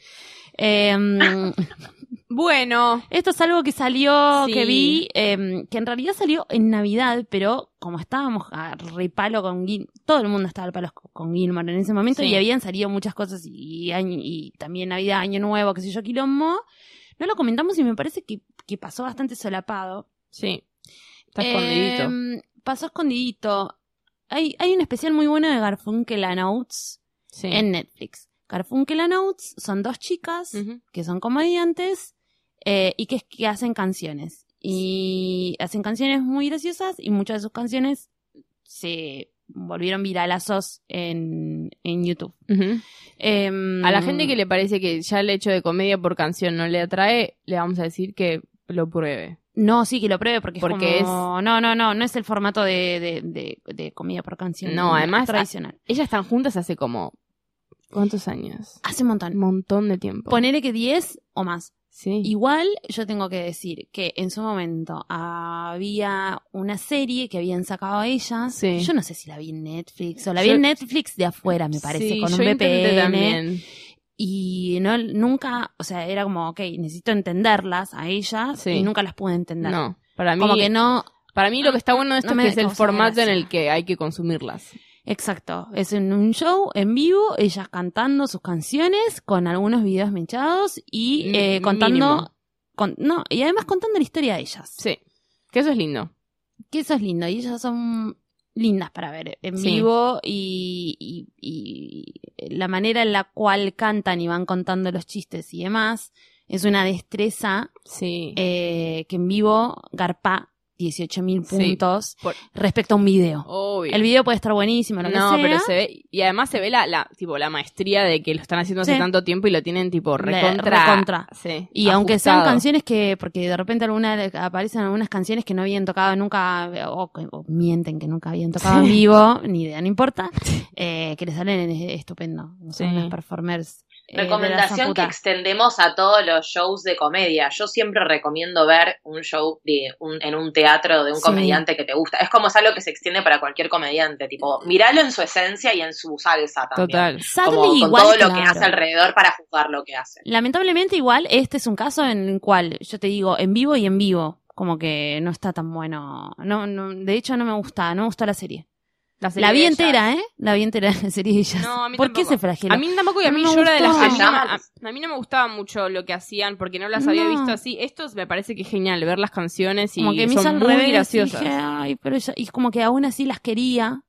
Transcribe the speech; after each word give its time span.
Em, 0.58 1.20
Bueno, 2.36 3.04
Esto 3.12 3.30
es 3.30 3.42
algo 3.42 3.62
que 3.62 3.72
salió, 3.72 4.46
Sí. 4.48 4.54
que 4.54 4.66
vi, 4.66 5.08
em, 5.14 5.68
que 5.68 5.78
en 5.78 5.86
realidad 5.86 6.14
salió 6.14 6.48
en 6.50 6.72
Navidad, 6.72 7.26
pero 7.30 7.72
como 7.78 8.00
estábamos 8.00 8.48
a 8.52 8.74
repalo 8.96 9.44
con 9.44 9.68
Gil, 9.68 9.88
todo 10.06 10.20
el 10.22 10.30
mundo 10.30 10.48
estaba 10.48 10.66
al 10.66 10.72
palo 10.74 10.92
con 11.14 11.36
Gilmore 11.36 11.72
en 11.72 11.80
ese 11.80 11.94
momento 11.94 12.24
Sí. 12.24 12.30
y 12.30 12.36
habían 12.36 12.60
salido 12.60 12.90
muchas 12.90 13.14
cosas 13.14 13.44
y, 13.46 13.92
año- 13.92 14.18
y 14.20 14.52
también 14.58 14.90
Navidad, 14.90 15.20
Año 15.20 15.40
Nuevo, 15.40 15.76
qué 15.76 15.82
sé 15.82 15.92
yo, 15.92 16.02
Quilombo. 16.02 16.60
No 17.20 17.28
lo 17.28 17.36
comentamos 17.36 17.78
y 17.78 17.84
me 17.84 17.94
parece 17.96 18.24
que, 18.24 18.40
que 18.66 18.80
pasó 18.80 19.04
bastante 19.04 19.36
solapado. 19.36 20.10
Sí. 20.34 20.64
Está 21.28 21.42
escondidito. 21.44 22.04
Em, 22.04 22.42
pasó 22.64 22.88
escondidito. 22.88 23.78
Hay, 24.30 24.56
hay 24.60 24.74
un 24.74 24.82
especial 24.82 25.14
muy 25.14 25.28
bueno 25.28 25.48
de 25.50 25.60
Garfunkel 25.60 26.24
and 26.24 26.40
Oates 26.42 27.00
Sí. 27.32 27.48
en 27.48 27.72
Netflix. 27.72 28.30
Garfunkel 28.50 29.00
and 29.00 29.14
Oates 29.14 29.56
son 29.58 29.82
dos 29.84 29.98
chicas 30.00 30.52
que 30.92 31.04
son 31.04 31.20
comediantes 31.20 32.16
eh, 32.66 32.94
y 32.98 33.06
que, 33.08 33.22
que 33.22 33.48
hacen 33.48 33.74
canciones. 33.74 34.46
Y 34.60 35.56
hacen 35.60 35.82
canciones 35.82 36.22
muy 36.22 36.50
graciosas 36.50 36.96
y 37.00 37.10
muchas 37.10 37.38
de 37.38 37.42
sus 37.42 37.52
canciones 37.52 38.10
se 38.64 39.32
volvieron 39.48 40.04
viralazos 40.04 40.82
en, 40.88 41.72
en 41.84 42.06
YouTube. 42.06 42.34
Em, 43.18 43.84
A 43.84 43.92
la 43.92 44.02
gente 44.02 44.28
que 44.28 44.36
le 44.36 44.48
parece 44.48 44.80
que 44.80 45.02
ya 45.02 45.20
el 45.20 45.30
hecho 45.30 45.50
de 45.50 45.62
comedia 45.62 45.98
por 45.98 46.16
canción 46.16 46.56
no 46.56 46.68
le 46.68 46.80
atrae, 46.82 47.38
le 47.46 47.56
vamos 47.58 47.80
a 47.80 47.84
decir 47.84 48.14
que 48.16 48.42
lo 48.68 48.90
pruebe. 48.90 49.40
No, 49.56 49.86
sí, 49.86 50.02
que 50.02 50.10
lo 50.10 50.18
pruebe 50.18 50.42
porque, 50.42 50.60
Porque 50.60 50.98
es 51.00 51.04
como... 51.04 51.42
No, 51.42 51.62
no, 51.62 51.76
no, 51.76 51.94
no 51.94 52.04
es 52.06 52.16
el 52.16 52.24
formato 52.24 52.64
de, 52.64 53.00
de, 53.00 53.22
de, 53.24 53.58
de 53.74 53.92
comida 53.92 54.24
por 54.24 54.36
canción. 54.38 54.74
No, 54.74 54.96
además- 54.96 55.28
Tradicional. 55.28 55.78
Ellas 55.86 56.06
están 56.06 56.24
juntas 56.24 56.58
hace 56.58 56.76
como... 56.76 57.14
¿Cuántos 57.92 58.28
años? 58.28 58.80
Hace 58.82 59.04
un 59.04 59.10
montón. 59.10 59.38
montón 59.38 59.88
de 59.90 60.00
tiempo. 60.00 60.32
Ponele 60.32 60.64
que 60.64 60.74
10 60.74 61.20
o 61.34 61.44
más. 61.44 61.74
sí. 61.90 62.22
Igual 62.26 62.68
yo 62.90 63.06
tengo 63.06 63.30
que 63.30 63.44
decir 63.44 63.88
que 63.92 64.14
en 64.18 64.32
su 64.32 64.42
momento 64.42 65.06
había 65.08 66.42
una 66.52 66.80
serie 66.80 67.30
que 67.30 67.38
habían 67.38 67.64
sacado 67.64 68.02
ellas. 68.02 68.56
Sí. 68.56 68.80
Yo 68.80 68.94
no 68.96 69.04
sé 69.04 69.14
si 69.14 69.30
la 69.30 69.38
vi 69.38 69.52
en 69.52 69.62
Netflix 69.64 70.26
o 70.28 70.34
la 70.34 70.42
vi 70.42 70.50
en 70.50 70.62
Netflix 70.62 71.16
de 71.16 71.26
afuera, 71.26 71.68
me 71.68 71.80
parece, 71.80 72.10
Sí, 72.10 72.20
con 72.20 72.34
un 72.34 72.40
yo 72.40 72.44
VPN. 72.56 72.96
también. 72.96 73.62
Y 74.16 74.78
no, 74.82 74.98
nunca, 74.98 75.74
o 75.78 75.84
sea, 75.84 76.06
era 76.08 76.24
como, 76.24 76.50
ok, 76.50 76.60
necesito 76.78 77.12
entenderlas 77.12 77.94
a 77.94 78.08
ellas 78.08 78.60
Sí. 78.60 78.72
y 78.72 78.84
nunca 78.84 79.02
las 79.04 79.14
pude 79.16 79.34
entender. 79.34 79.72
No, 79.72 79.98
para 80.16 80.36
mí, 80.36 80.42
Como 80.42 80.56
que 80.56 80.70
no, 80.70 81.04
para 81.34 81.50
mí 81.50 81.64
lo 81.64 81.72
que 81.72 81.78
está 81.80 81.94
bueno 81.96 82.14
de 82.14 82.20
esto 82.20 82.30
No 82.32 82.36
me 82.36 82.48
es 82.48 82.56
que 82.56 82.62
es 82.62 82.68
el 82.68 82.76
formato 82.76 83.22
en 83.22 83.30
el 83.30 83.48
que 83.48 83.70
hay 83.72 83.84
que 83.86 83.98
consumirlas. 83.98 84.72
exacto. 85.06 85.68
Es 85.74 85.94
en 85.94 86.14
un 86.14 86.32
show 86.34 86.70
en 86.76 86.94
vivo, 86.94 87.36
ellas 87.38 87.68
cantando 87.70 88.28
sus 88.28 88.42
canciones 88.42 89.20
con 89.22 89.48
algunos 89.48 89.84
videos 89.84 90.12
menchados 90.12 90.80
y 90.90 91.32
eh, 91.36 91.60
contando, 91.62 92.34
con- 92.76 92.96
no, 93.00 93.24
y 93.30 93.42
además 93.42 93.66
contando 93.66 93.98
la 93.98 94.04
historia 94.04 94.36
de 94.36 94.42
ellas. 94.42 94.74
Sí, 94.78 95.00
que 95.52 95.60
eso 95.60 95.72
es 95.72 95.78
lindo. 95.78 96.12
que 96.70 96.80
eso 96.80 96.94
es 96.94 97.02
lindo 97.02 97.28
y 97.28 97.38
ellas 97.40 97.62
son 97.62 98.18
lindas 98.56 98.92
para 98.92 99.12
ver 99.12 99.40
en 99.42 99.58
Sí. 99.58 99.72
vivo 99.72 100.20
y, 100.24 100.96
y- 101.00 101.28
y 101.42 102.56
la 102.56 102.68
manera 102.68 103.02
en 103.02 103.12
la 103.12 103.24
cual 103.26 103.74
cantan 103.76 104.22
y 104.22 104.28
van 104.28 104.46
contando 104.46 104.92
los 104.92 105.06
chistes 105.08 105.54
y 105.54 105.64
demás 105.64 106.14
es 106.48 106.64
una 106.66 106.86
destreza 106.86 107.72
Sí. 107.84 108.34
eh, 108.36 109.06
que 109.10 109.16
en 109.16 109.28
vivo 109.28 109.82
garpa 109.92 110.53
18.000 110.80 111.44
Sí. 111.46 111.56
puntos 111.58 112.18
Por- 112.22 112.36
respecto 112.54 112.96
a 112.96 112.98
un 112.98 113.06
video. 113.06 113.44
Obvio. 113.48 113.94
El 113.94 114.02
video 114.02 114.24
puede 114.24 114.36
estar 114.36 114.54
buenísimo, 114.54 115.02
lo 115.02 115.10
que 115.10 115.16
no, 115.18 115.34
sea. 115.36 115.42
pero 115.42 115.60
se 115.60 115.74
ve, 115.74 116.06
y 116.10 116.22
además 116.22 116.50
se 116.50 116.60
ve 116.60 116.70
la, 116.70 116.88
la, 116.88 117.08
tipo, 117.18 117.38
la 117.38 117.50
maestría 117.50 118.04
de 118.04 118.22
que 118.22 118.34
lo 118.36 118.42
están 118.42 118.60
haciendo 118.60 118.82
hace 118.82 118.98
tanto 118.98 119.24
tiempo 119.24 119.48
y 119.48 119.52
lo 119.52 119.62
tienen 119.64 119.92
tipo 119.92 120.18
recontra. 120.18 120.86
recontra. 120.86 121.28
Sí, 121.32 121.68
Y 121.74 121.90
aunque 121.90 122.20
sean 122.20 122.44
canciones 122.44 122.84
que, 122.84 123.18
porque 123.20 123.48
de 123.48 123.56
repente 123.58 123.86
alguna, 123.86 124.18
aparecen 124.34 124.82
algunas 124.82 125.10
canciones 125.10 125.46
que 125.46 125.54
no 125.54 125.62
habían 125.62 125.86
tocado 125.86 126.16
nunca, 126.16 126.70
o, 126.90 127.12
o 127.32 127.46
mienten 127.48 128.00
que 128.00 128.08
nunca 128.08 128.32
habían 128.32 128.52
tocado 128.52 128.80
en 128.82 128.86
vivo, 128.88 129.42
ni 129.48 129.64
idea, 129.64 129.82
no 129.82 129.88
importa, 129.88 130.30
eh, 130.76 131.16
que 131.18 131.26
les 131.26 131.36
salen 131.36 131.70
en- 131.70 131.90
estupendo. 131.92 132.52
Son 132.72 132.74
Sí. 132.74 132.84
unos 132.86 133.10
eh, 134.08 134.18
Recomendación 134.22 134.94
que 134.94 135.02
extendemos 135.04 135.80
a 135.80 135.96
todos 135.96 136.26
los 136.26 136.46
shows 136.46 136.84
de 136.84 136.96
comedia. 136.96 137.50
Yo 137.50 137.68
siempre 137.68 138.04
recomiendo 138.06 138.68
ver 138.68 138.98
un 139.04 139.22
show 139.22 139.60
de 139.64 139.94
un- 140.00 140.22
en 140.22 140.36
un 140.36 140.52
teatro 140.54 141.04
de 141.04 141.12
un 141.12 141.18
Sí. 141.18 141.24
comediante 141.24 141.76
que 141.78 141.84
te 141.86 141.94
gusta. 141.94 142.18
Es 142.18 142.30
como 142.30 142.48
es 142.48 142.56
algo 142.56 142.74
que 142.76 142.82
se 142.82 142.90
extiende 142.92 143.22
para 143.22 143.40
cualquier 143.40 143.70
comediante. 143.70 144.28
Tipo, 144.28 144.60
miralo 144.66 145.02
en 145.02 145.12
su 145.12 145.22
esencia 145.22 145.74
y 145.74 145.82
en 145.82 145.94
su 145.94 146.16
salsa 146.20 146.68
también. 146.70 146.88
Total. 146.88 147.22
Sadly, 147.24 147.56
Como 147.56 147.68
con 147.70 147.78
igual, 147.78 148.04
todo 148.04 148.18
lo 148.18 148.34
que 148.36 148.42
hace 148.42 148.66
alrededor 148.66 149.14
para 149.14 149.32
juzgar 149.32 149.70
lo 149.70 149.84
que 149.84 149.96
hace. 149.96 150.22
Lamentablemente 150.26 150.96
igual 150.96 151.26
este 151.30 151.58
es 151.58 151.66
un 151.68 151.76
caso 151.76 152.06
en 152.06 152.28
el 152.30 152.40
cual 152.42 152.78
yo 152.82 153.00
te 153.00 153.08
digo 153.08 153.40
en 153.40 153.54
vivo 153.54 153.76
y 153.76 153.86
en 153.86 153.98
vivo 153.98 154.42
como 154.54 154.78
que 154.78 155.20
no 155.24 155.32
está 155.32 155.52
tan 155.54 155.74
bueno. 155.74 156.32
No, 156.38 156.68
no, 156.68 156.94
de 156.94 157.14
hecho 157.16 157.36
no 157.38 157.46
me 157.46 157.54
gusta, 157.54 157.96
no 157.96 158.04
me 158.04 158.08
gustó 158.08 158.26
la 158.26 158.34
serie. 158.36 158.68
Serie 159.32 159.48
La 159.48 159.54
vi 159.54 159.60
de 159.62 159.68
entera, 159.68 160.14
¿eh? 160.14 160.22
La 160.38 160.54
vi 160.54 160.64
entera 160.64 160.92
la 161.04 161.10
serie 161.12 161.34
de 161.34 161.40
ellas. 161.40 161.62
No, 161.62 161.84
a 161.86 161.90
mí 161.90 161.98
¿Por 161.98 162.12
qué 162.14 162.26
se 162.26 162.38
flagela? 162.38 162.76
A 162.76 162.78
mí 162.78 162.88
tampoco 162.96 163.22
y 163.22 163.26
a 163.26 163.32
No 163.32 163.38
mí 163.38 163.44
me 163.44 163.54
yo 163.54 163.62
era 163.62 163.74
de 163.74 163.80
las 163.82 163.96
gustó. 163.98 164.24
a 164.24 164.32
no, 164.82 164.90
a, 164.90 164.92
mí 164.92 165.00
no 165.00 165.08
me 165.10 165.16
gustaba 165.16 165.48
mucho 165.48 165.90
lo 165.90 166.06
que 166.06 166.14
hacían 166.14 166.58
porque 166.58 166.80
no 166.80 166.90
las 166.90 167.08
había 167.08 167.24
No. 167.26 167.30
visto 167.32 167.52
así. 167.52 167.78
Estos 167.80 168.16
me 168.16 168.28
parece 168.28 168.56
que 168.56 168.62
es 168.64 168.68
genial 168.70 169.04
ver 169.06 169.20
las 169.20 169.32
canciones 169.32 169.98
y 169.98 170.02
como 170.02 170.14
que 170.14 170.28
me 170.28 170.34
son 170.36 170.60
muy 170.60 170.68
revés, 170.68 170.90
graciosas. 170.90 171.42
dije, 171.42 171.54
ay, 171.54 171.96
pero 171.96 172.16
ella- 172.16 172.34
y 172.36 172.48
como 172.48 172.72
que 172.72 172.84
aún 172.84 173.06
así 173.06 173.26
las 173.26 173.40
quería, 173.40 174.04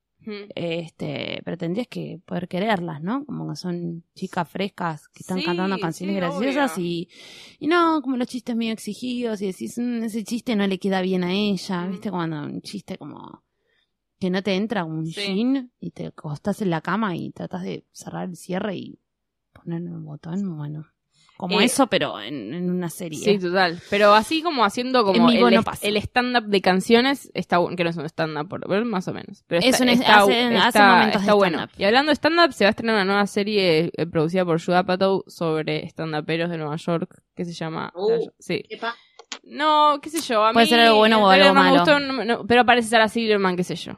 este, 0.55 1.43
pero 1.45 1.57
tendrías 1.57 1.87
que 1.89 2.19
poder 2.25 2.49
quererlas, 2.49 3.03
¿no? 3.03 3.25
Como 3.25 3.49
que 3.51 3.57
son 3.57 4.05
chicas 4.15 4.49
frescas 4.49 5.09
que 5.09 5.21
están 5.23 5.39
Sí, 5.39 5.45
cantando 5.45 5.79
canciones 5.79 6.15
sí, 6.15 6.21
graciosas 6.21 6.79
y, 6.79 7.09
y 7.59 7.67
no, 7.67 8.01
como 8.03 8.17
los 8.17 8.27
chistes 8.29 8.57
medio 8.57 8.73
exigidos 8.73 9.41
y 9.43 9.47
decís, 9.49 9.79
"Mm, 9.79 10.05
ese 10.05 10.25
chiste 10.25 10.57
no 10.57 10.67
le 10.67 10.79
queda 10.79 11.01
bien 11.03 11.25
a 11.25 11.33
ella. 11.33 11.87
¿viste? 11.87 12.11
Cuando 12.11 12.43
un 12.43 12.63
chiste 12.63 12.97
como 12.99 13.44
que 14.21 14.31
no 14.31 14.43
te 14.43 14.55
entra 14.55 14.85
un 14.85 15.07
Sí. 15.07 15.35
jean 15.35 15.71
y 15.81 15.91
te 15.91 16.07
acostás 16.07 16.63
en 16.63 16.71
la 16.71 16.81
cama 16.81 17.17
y 17.17 17.31
tratas 17.31 17.63
de 17.63 17.85
cerrar 17.93 18.29
el 18.29 18.37
cierre 18.37 18.77
y 18.77 18.99
poner 19.53 19.83
el 19.83 19.99
botón, 20.01 20.57
bueno. 20.57 20.87
Como 21.37 21.61
Eh, 21.61 21.65
eso, 21.65 21.89
pero 21.89 22.21
en, 22.21 22.55
en 22.55 22.71
una 22.71 22.89
serie. 22.89 23.19
Sí, 23.19 23.41
total. 23.41 23.81
Pero 23.91 24.15
así 24.15 24.41
como 24.41 24.65
haciendo 24.65 25.05
como 25.05 25.29
En 25.29 25.35
vivo 25.35 25.49
el, 25.49 25.57
no 25.57 25.63
el 25.83 25.97
stand-up 25.97 26.45
de 26.49 26.61
canciones, 26.61 27.29
está 27.35 27.59
que 27.77 27.83
no 27.83 27.91
es 27.91 27.97
un 27.97 28.05
stand-up, 28.09 28.49
por- 28.49 28.61
pero 28.69 28.85
más 28.85 29.09
o 29.09 29.13
menos. 29.13 29.43
Pero 29.49 29.59
Es 29.61 29.67
está, 29.81 29.83
un- 29.83 29.89
está, 29.89 30.21
hace- 30.21 30.43
está- 30.55 30.67
hace 30.69 30.79
momentos 30.79 31.13
de 31.15 31.19
está 31.19 31.35
bueno. 31.35 31.57
stand-up. 31.59 31.81
Y 31.81 31.85
hablando 31.85 32.11
de 32.11 32.15
stand-up, 32.15 32.53
se 32.53 32.65
va 32.65 32.69
a 32.69 32.71
estrenar 32.71 32.95
una 32.95 33.05
nueva 33.05 33.27
serie 33.27 33.91
eh, 33.97 34.07
producida 34.07 34.45
por 34.45 34.65
Judd 34.65 34.75
Apatow 34.77 35.25
sobre 35.27 35.85
stand-uperos 35.89 36.51
de 36.51 36.57
Nueva 36.59 36.77
York, 36.77 37.21
que 37.35 37.45
se 37.45 37.53
llama... 37.53 37.93
Uh. 37.97 38.29
sí. 38.39 38.63
¿Qué 38.69 38.77
pa- 38.77 38.95
No, 39.47 39.99
qué 40.03 40.11
sé 40.11 40.21
yo. 40.21 40.45
A 40.45 40.53
Puede 40.53 40.67
mí 40.67 40.71
ser 40.71 40.81
algo 40.81 40.97
bueno 40.99 41.23
o 41.25 41.29
algo 41.29 41.47
no 41.49 41.55
me 41.55 41.61
malo. 41.61 41.77
gustó, 41.81 41.99
no- 42.01 42.25
no, 42.25 42.47
pero 42.47 42.65
parece 42.65 42.89
Sarah 42.89 43.09
Silverman, 43.09 43.57
qué 43.57 43.65
sé 43.65 43.77
yo. 43.77 43.93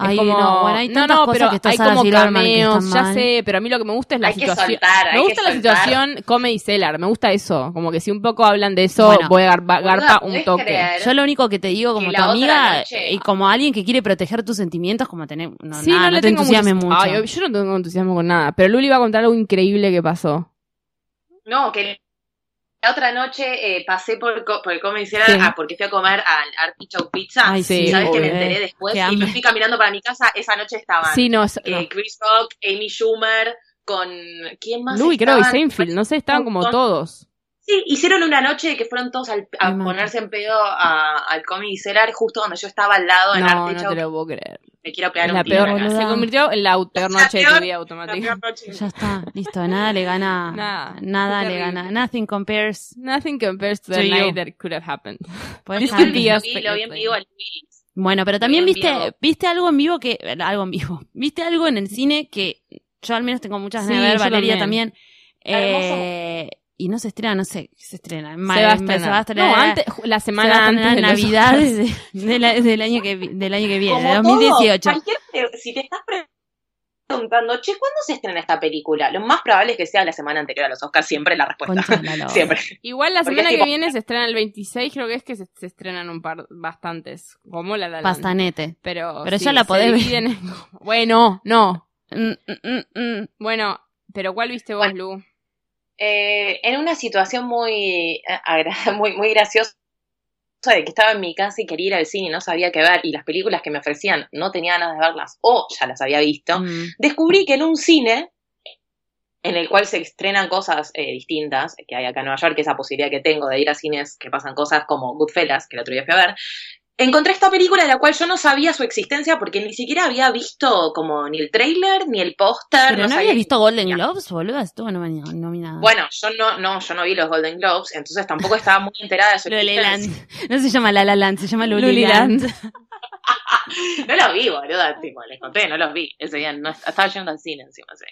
Ay, 0.00 0.14
es 0.14 0.18
como, 0.20 0.38
no, 0.38 0.60
bueno, 0.62 0.78
hay 0.78 0.92
tantas 0.92 1.16
no, 1.16 1.24
cosas 1.24 1.38
pero 1.38 1.50
que 1.50 1.56
está 1.56 1.68
hay 1.70 1.76
Sarah 1.76 1.90
como 1.90 2.02
Silverman 2.02 2.34
cameos, 2.44 2.92
ya 2.92 3.02
mal. 3.02 3.14
sé, 3.14 3.42
pero 3.44 3.58
a 3.58 3.60
mí 3.60 3.68
lo 3.68 3.78
que 3.78 3.84
me 3.84 3.92
gusta 3.94 4.14
es 4.14 4.20
la 4.20 4.28
Hay 4.28 4.34
que 4.34 4.40
situación. 4.42 4.66
soltar, 4.70 5.06
me 5.06 5.12
que 5.12 5.18
gusta 5.24 5.42
la 5.42 5.52
soltar. 5.54 5.76
situación 5.76 6.22
comedy 6.24 6.58
seller, 6.60 6.98
me 7.00 7.06
gusta 7.08 7.32
eso, 7.32 7.72
como 7.72 7.90
que 7.90 7.98
si 7.98 8.12
un 8.12 8.22
poco 8.22 8.44
hablan 8.44 8.76
de 8.76 8.84
eso, 8.84 9.06
Bueno. 9.06 9.28
voy 9.28 9.42
a 9.42 9.46
garpa, 9.46 9.80
garpa 9.80 10.20
un 10.22 10.30
¿podés 10.30 10.44
toque. 10.44 10.86
Yo 11.04 11.14
lo 11.14 11.22
único 11.24 11.48
que 11.48 11.58
te 11.58 11.68
digo 11.68 11.94
como 11.94 12.12
tu 12.12 12.22
amiga 12.22 12.78
noche- 12.78 13.10
y 13.10 13.18
como 13.18 13.48
alguien 13.48 13.72
que 13.72 13.84
quiere 13.84 14.00
proteger 14.00 14.44
tus 14.44 14.56
sentimientos, 14.56 15.08
como 15.08 15.26
tener, 15.26 15.50
no, 15.64 15.74
Sí, 15.82 15.90
nada, 15.90 16.02
no, 16.02 16.06
no, 16.06 16.10
le 16.12 16.20
te 16.20 16.28
tengo 16.28 16.40
entusiasmes 16.42 16.74
mucho. 16.76 16.86
mucho. 16.86 17.00
Ay, 17.00 17.26
yo 17.26 17.40
no 17.48 17.58
tengo 17.60 17.76
entusiasmo 17.76 18.14
con 18.14 18.26
nada, 18.28 18.52
pero 18.52 18.68
Luli 18.68 18.88
va 18.88 18.96
a 18.96 19.00
contar 19.00 19.22
algo 19.24 19.34
increíble 19.34 19.90
que 19.90 20.02
pasó. 20.02 20.48
No, 21.44 21.72
que 21.72 22.00
la 22.82 22.92
otra 22.92 23.12
noche 23.12 23.76
eh, 23.76 23.84
pasé 23.86 24.16
por, 24.18 24.44
por 24.44 24.72
el 24.72 24.80
Comedy 24.80 25.04
Sí. 25.06 25.16
Cellar 25.16 25.38
ah, 25.42 25.52
porque 25.56 25.76
fui 25.76 25.86
a 25.86 25.90
comer 25.90 26.20
al 26.20 26.68
Artichoke 26.68 27.10
Pizza. 27.12 27.42
Ay, 27.52 27.62
sí, 27.62 27.84
y 27.84 27.88
sabes 27.88 28.10
que 28.10 28.20
me 28.20 28.26
enteré 28.28 28.60
después 28.60 28.92
Qué 28.94 28.98
y 29.00 29.02
hambre. 29.02 29.26
me 29.26 29.32
fui 29.32 29.40
caminando 29.40 29.76
para 29.78 29.90
mi 29.90 30.00
casa. 30.00 30.30
Esa 30.34 30.54
noche 30.56 30.76
estaban 30.76 31.12
Sí, 31.14 31.28
no, 31.28 31.42
es- 31.42 31.60
eh. 31.64 31.88
Chris 31.90 32.18
Rock, 32.20 32.54
Amy 32.64 32.88
Schumer, 32.88 33.56
con. 33.84 34.08
¿Quién 34.60 34.84
más? 34.84 34.98
Louis, 35.00 35.18
creo, 35.18 35.38
y? 35.38 35.44
Seinfeld, 35.44 35.92
no 35.92 36.04
sé, 36.04 36.16
estaban 36.16 36.44
como 36.44 36.68
todos. 36.70 37.26
Sí, 37.68 37.82
hicieron 37.86 38.22
una 38.22 38.40
noche 38.40 38.78
que 38.78 38.86
fueron 38.86 39.10
todos 39.10 39.28
al- 39.28 39.46
a 39.60 39.76
ponerse 39.76 40.16
en 40.16 40.30
pedo 40.30 40.54
a- 40.58 41.18
al 41.28 41.44
Comedy 41.44 41.76
Cellar 41.76 42.10
justo 42.12 42.40
donde 42.40 42.56
yo 42.56 42.66
estaba 42.66 42.94
al 42.94 43.06
lado 43.06 43.34
en 43.34 43.42
No, 43.42 43.46
no 43.54 43.66
Artichoke. 43.66 43.94
te 43.94 44.00
lo 44.00 44.10
puedo 44.10 44.26
creer. 44.26 44.60
Me 44.82 44.90
quiero 44.92 45.12
pegar 45.12 45.28
un 45.28 45.34
la 45.36 45.44
tiro 45.44 45.64
peor, 45.66 45.68
acá. 45.82 45.90
se 45.90 46.02
convirtió 46.06 46.50
en 46.50 46.62
la 46.62 46.72
peor 46.72 46.90
La 46.94 47.08
noche 47.24 47.38
de 47.38 47.44
tu 47.44 47.60
vida 47.60 47.74
automática. 47.74 48.38
Ya 48.72 48.86
está, 48.86 49.22
listo, 49.34 49.68
nada 49.68 49.92
le 49.92 50.02
gana, 50.04 50.50
Nada, 50.56 50.96
nada 51.02 51.44
le 51.44 51.58
gana, 51.58 51.90
nothing 51.90 52.24
compares. 52.24 52.96
Nothing 52.96 53.38
compares 53.38 53.82
to 53.82 53.92
To 53.92 53.98
the 53.98 54.08
you. 54.08 54.14
night 54.14 54.34
that 54.36 54.46
could 54.56 54.72
have 54.72 54.84
happened. 54.90 55.18
Puedes 55.64 55.82
This 55.82 55.90
dejar- 55.90 56.04
could 56.06 56.14
be 56.14 56.34
us, 56.34 56.42
Sí, 56.42 56.62
lo 56.62 56.72
vi 56.74 56.82
en 56.84 56.90
vivo 56.90 57.12
al. 57.12 57.28
Bueno, 57.94 58.24
pero 58.24 58.38
también 58.40 58.64
viste, 58.64 59.14
viste 59.20 59.46
algo 59.46 59.68
en 59.68 59.76
vivo 59.76 59.98
que, 60.00 60.16
algo 60.40 60.62
en 60.62 60.70
vivo, 60.70 61.00
viste 61.12 61.42
algo 61.42 61.66
en 61.66 61.76
el 61.76 61.88
cine 61.88 62.30
que 62.30 62.62
yo 63.02 63.14
al 63.14 63.24
menos 63.24 63.42
tengo 63.42 63.58
muchas 63.58 63.86
ganas 63.86 63.98
Sí, 63.98 64.02
de 64.04 64.08
ver, 64.08 64.18
Valeria 64.18 64.58
también. 64.58 64.90
también. 64.90 65.04
Eh, 65.44 66.48
y 66.80 66.88
no 66.88 66.98
se 66.98 67.08
estrena, 67.08 67.34
no 67.34 67.44
sé, 67.44 67.70
se 67.76 67.96
estrena. 67.96 68.30
en 68.32 68.36
se 68.38 68.42
mayo, 68.42 68.62
va 68.66 68.72
a 68.72 68.76
se 68.78 68.84
estrenar. 68.84 69.10
va 69.10 69.16
a 69.16 69.20
estrenar. 69.20 69.48
No, 69.50 69.54
antes, 69.62 69.84
la 70.04 70.20
se 70.20 70.24
semana 70.26 70.66
antes 70.68 70.94
de 70.94 71.00
Navidad 71.02 71.58
de- 71.58 71.94
de 72.12 72.38
la- 72.38 72.54
del, 72.60 72.80
año 72.82 73.02
que, 73.02 73.16
del 73.16 73.52
año 73.54 73.66
que 73.68 73.78
viene, 73.78 74.00
de 74.00 74.16
Como 74.22 74.28
2018. 74.36 74.90
todo, 74.92 75.02
si 75.60 75.74
te 75.74 75.80
estás 75.80 76.00
preguntando, 77.06 77.60
che, 77.60 77.72
¿cuándo 77.78 77.96
se 78.06 78.12
estrena 78.14 78.38
esta 78.40 78.60
película? 78.60 79.10
Lo 79.10 79.20
más 79.20 79.40
probable 79.42 79.72
es 79.72 79.78
que 79.78 79.86
sea 79.86 80.04
la 80.04 80.12
semana 80.12 80.40
anterior 80.40 80.66
a 80.66 80.68
los 80.68 80.82
Oscars, 80.82 81.06
siempre 81.06 81.36
la 81.36 81.46
respuesta. 81.46 81.96
De. 81.96 82.28
Siempre. 82.28 82.58
Igual 82.82 83.14
la 83.14 83.24
semana 83.24 83.48
que 83.48 83.54
tipo- 83.56 83.64
viene 83.64 83.90
se 83.90 83.98
estrena 83.98 84.26
el 84.26 84.34
26, 84.34 84.92
creo 84.92 85.06
que 85.08 85.14
es 85.14 85.22
que 85.24 85.36
se, 85.36 85.46
se 85.58 85.66
estrenan 85.66 86.10
un 86.10 86.20
par, 86.20 86.46
bastantes, 86.50 87.38
como 87.50 87.76
la 87.76 87.88
Land. 87.88 88.02
Pastanete. 88.04 88.76
Pero, 88.82 89.22
Pero 89.24 89.38
sí, 89.38 89.46
ya 89.46 89.52
la 89.52 89.62
se 89.62 89.66
podés 89.68 89.90
ver. 89.90 89.98
dividen 90.00 90.26
en- 90.28 90.38
Bueno, 90.80 91.40
no. 91.44 91.88
Mm, 92.10 92.30
mm, 92.30 92.68
mm, 92.94 93.00
mm. 93.20 93.28
Bueno, 93.38 93.80
pero 94.12 94.34
¿cuál 94.34 94.50
viste 94.50 94.74
vos, 94.74 94.92
Lu? 94.92 95.22
Eh, 95.98 96.60
en 96.62 96.78
una 96.80 96.94
situación 96.94 97.46
muy, 97.46 98.22
eh, 98.26 98.64
muy, 98.96 99.16
muy 99.16 99.30
graciosa 99.30 99.74
de 100.66 100.84
que 100.84 100.90
estaba 100.90 101.12
en 101.12 101.20
mi 101.20 101.34
casa 101.34 101.62
y 101.62 101.66
quería 101.66 101.86
ir 101.86 101.94
al 101.94 102.06
cine 102.06 102.28
y 102.28 102.30
no 102.30 102.40
sabía 102.40 102.72
qué 102.72 102.80
ver 102.80 103.00
y 103.04 103.12
las 103.12 103.24
películas 103.24 103.62
que 103.62 103.70
me 103.70 103.78
ofrecían 103.78 104.28
no 104.32 104.50
tenía 104.50 104.74
ganas 104.78 104.94
de 104.94 105.00
verlas 105.00 105.38
o 105.40 105.66
ya 105.78 105.86
las 105.86 106.00
había 106.00 106.20
visto, 106.20 106.60
Mm. 106.60 106.94
descubrí 106.98 107.44
que 107.46 107.54
en 107.54 107.62
un 107.62 107.76
cine 107.76 108.30
en 109.42 109.56
el 109.56 109.68
cual 109.68 109.86
se 109.86 109.98
estrenan 109.98 110.48
cosas 110.48 110.90
eh, 110.94 111.12
distintas, 111.12 111.76
que 111.86 111.94
hay 111.94 112.04
acá 112.06 112.20
en 112.20 112.26
Nueva 112.26 112.40
York, 112.40 112.58
esa 112.58 112.76
posibilidad 112.76 113.10
que 113.10 113.20
tengo 113.20 113.48
de 113.48 113.60
ir 113.60 113.70
a 113.70 113.74
cines 113.74 114.16
que 114.18 114.30
pasan 114.30 114.54
cosas 114.54 114.84
como 114.86 115.14
Goodfellas, 115.14 115.68
que 115.68 115.76
el 115.76 115.80
otro 115.80 115.94
día 115.94 116.04
fui 116.04 116.12
a 116.14 116.26
ver, 116.26 116.34
encontré 116.98 117.32
esta 117.32 117.50
película 117.50 117.82
de 117.82 117.88
la 117.88 117.98
cual 117.98 118.12
yo 118.12 118.26
no 118.26 118.36
sabía 118.36 118.72
su 118.72 118.82
existencia 118.82 119.38
porque 119.38 119.60
ni 119.64 119.72
siquiera 119.72 120.04
había 120.04 120.30
visto 120.30 120.92
como 120.94 121.28
ni 121.28 121.38
el 121.40 121.50
trailer 121.50 122.06
ni 122.08 122.20
el 122.20 122.34
póster. 122.34 122.80
Pero 122.90 123.08
no, 123.08 123.14
habías 123.14 123.32
ni- 123.32 123.38
visto 123.38 123.58
Golden 123.58 123.88
Globes, 123.90 124.28
boludo, 124.30 124.58
estuvo 124.58 124.90
nominada. 124.90 125.78
Bueno, 125.80 126.06
yo 126.10 126.30
no, 126.36 126.58
no, 126.58 126.80
yo 126.80 126.94
no 126.94 127.04
vi 127.04 127.14
los 127.14 127.28
Golden 127.28 127.58
Globes, 127.58 127.94
entonces 127.94 128.26
tampoco 128.26 128.56
estaba 128.56 128.80
muy 128.80 128.92
enterada 129.00 129.32
de 129.32 129.38
su 129.38 129.48
existencia. 129.52 130.26
No 130.50 130.58
se 130.58 130.68
llama 130.70 130.92
La 130.92 131.04
La 131.04 131.16
Land, 131.16 131.38
se 131.38 131.46
llama 131.46 131.66
Luliland. 131.66 132.42
Luliland. 132.42 132.72
No 134.06 134.16
los 134.16 134.32
vi, 134.32 134.48
boluda, 134.48 134.98
tipo, 135.00 135.20
les 135.28 135.38
conté, 135.38 135.68
no 135.68 135.76
los 135.76 135.92
vi. 135.92 136.10
Ese 136.18 136.38
día 136.38 136.52
no 136.52 136.70
estaba 136.70 137.08
yendo 137.08 137.30
al 137.30 137.38
cine 137.38 137.64
encima 137.64 137.88
ese. 137.92 138.06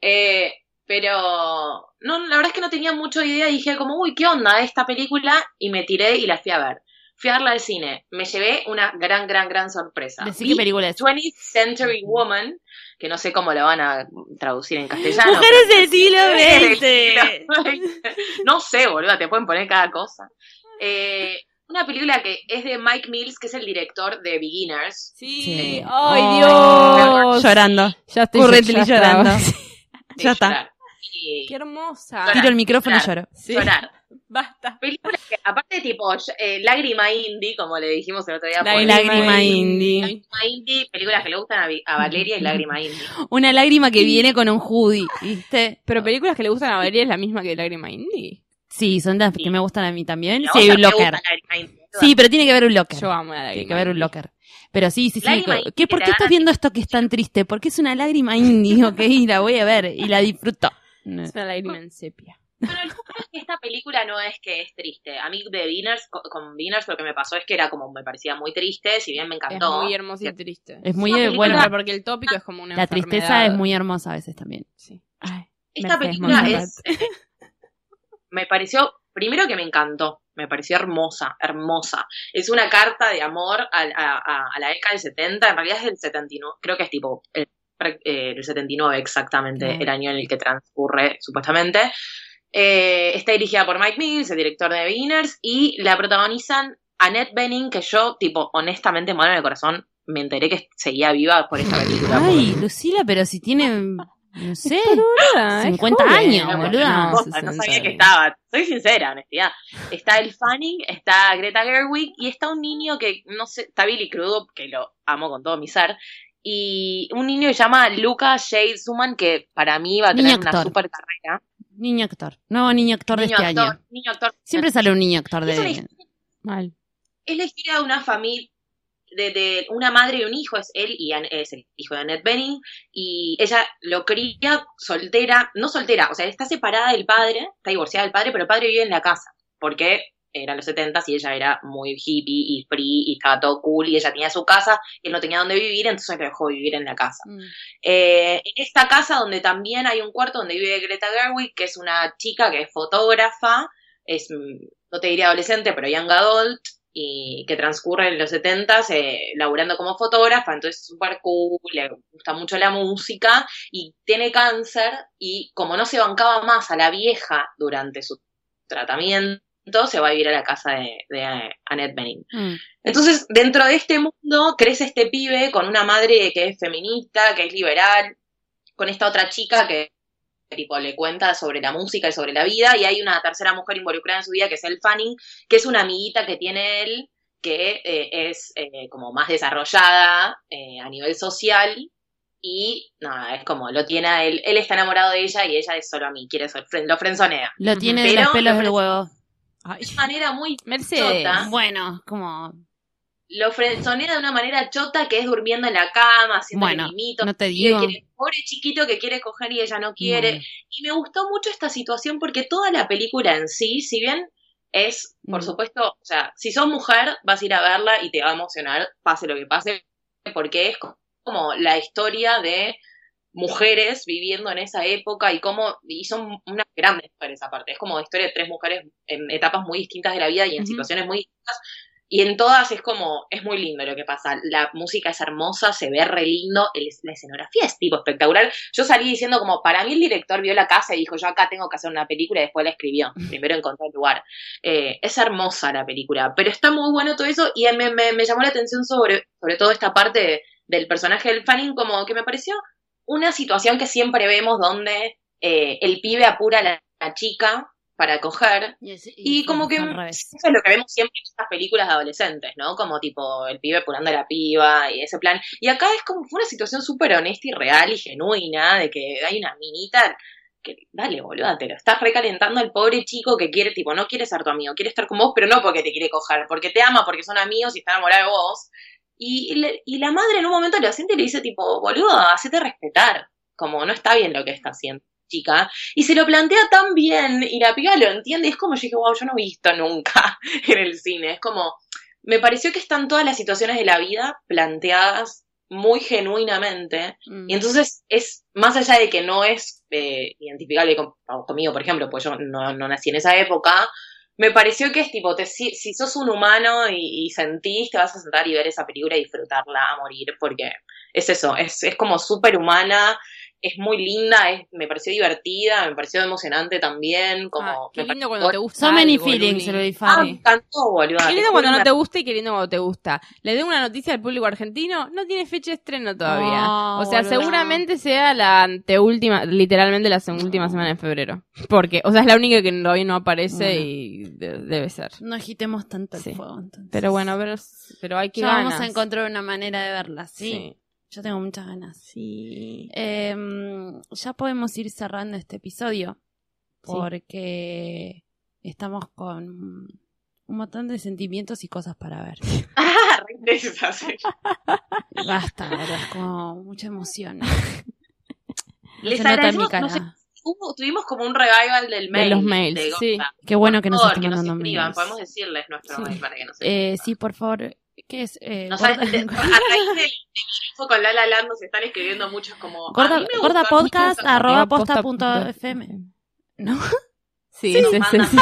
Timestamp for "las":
49.18-49.34, 293.24-293.36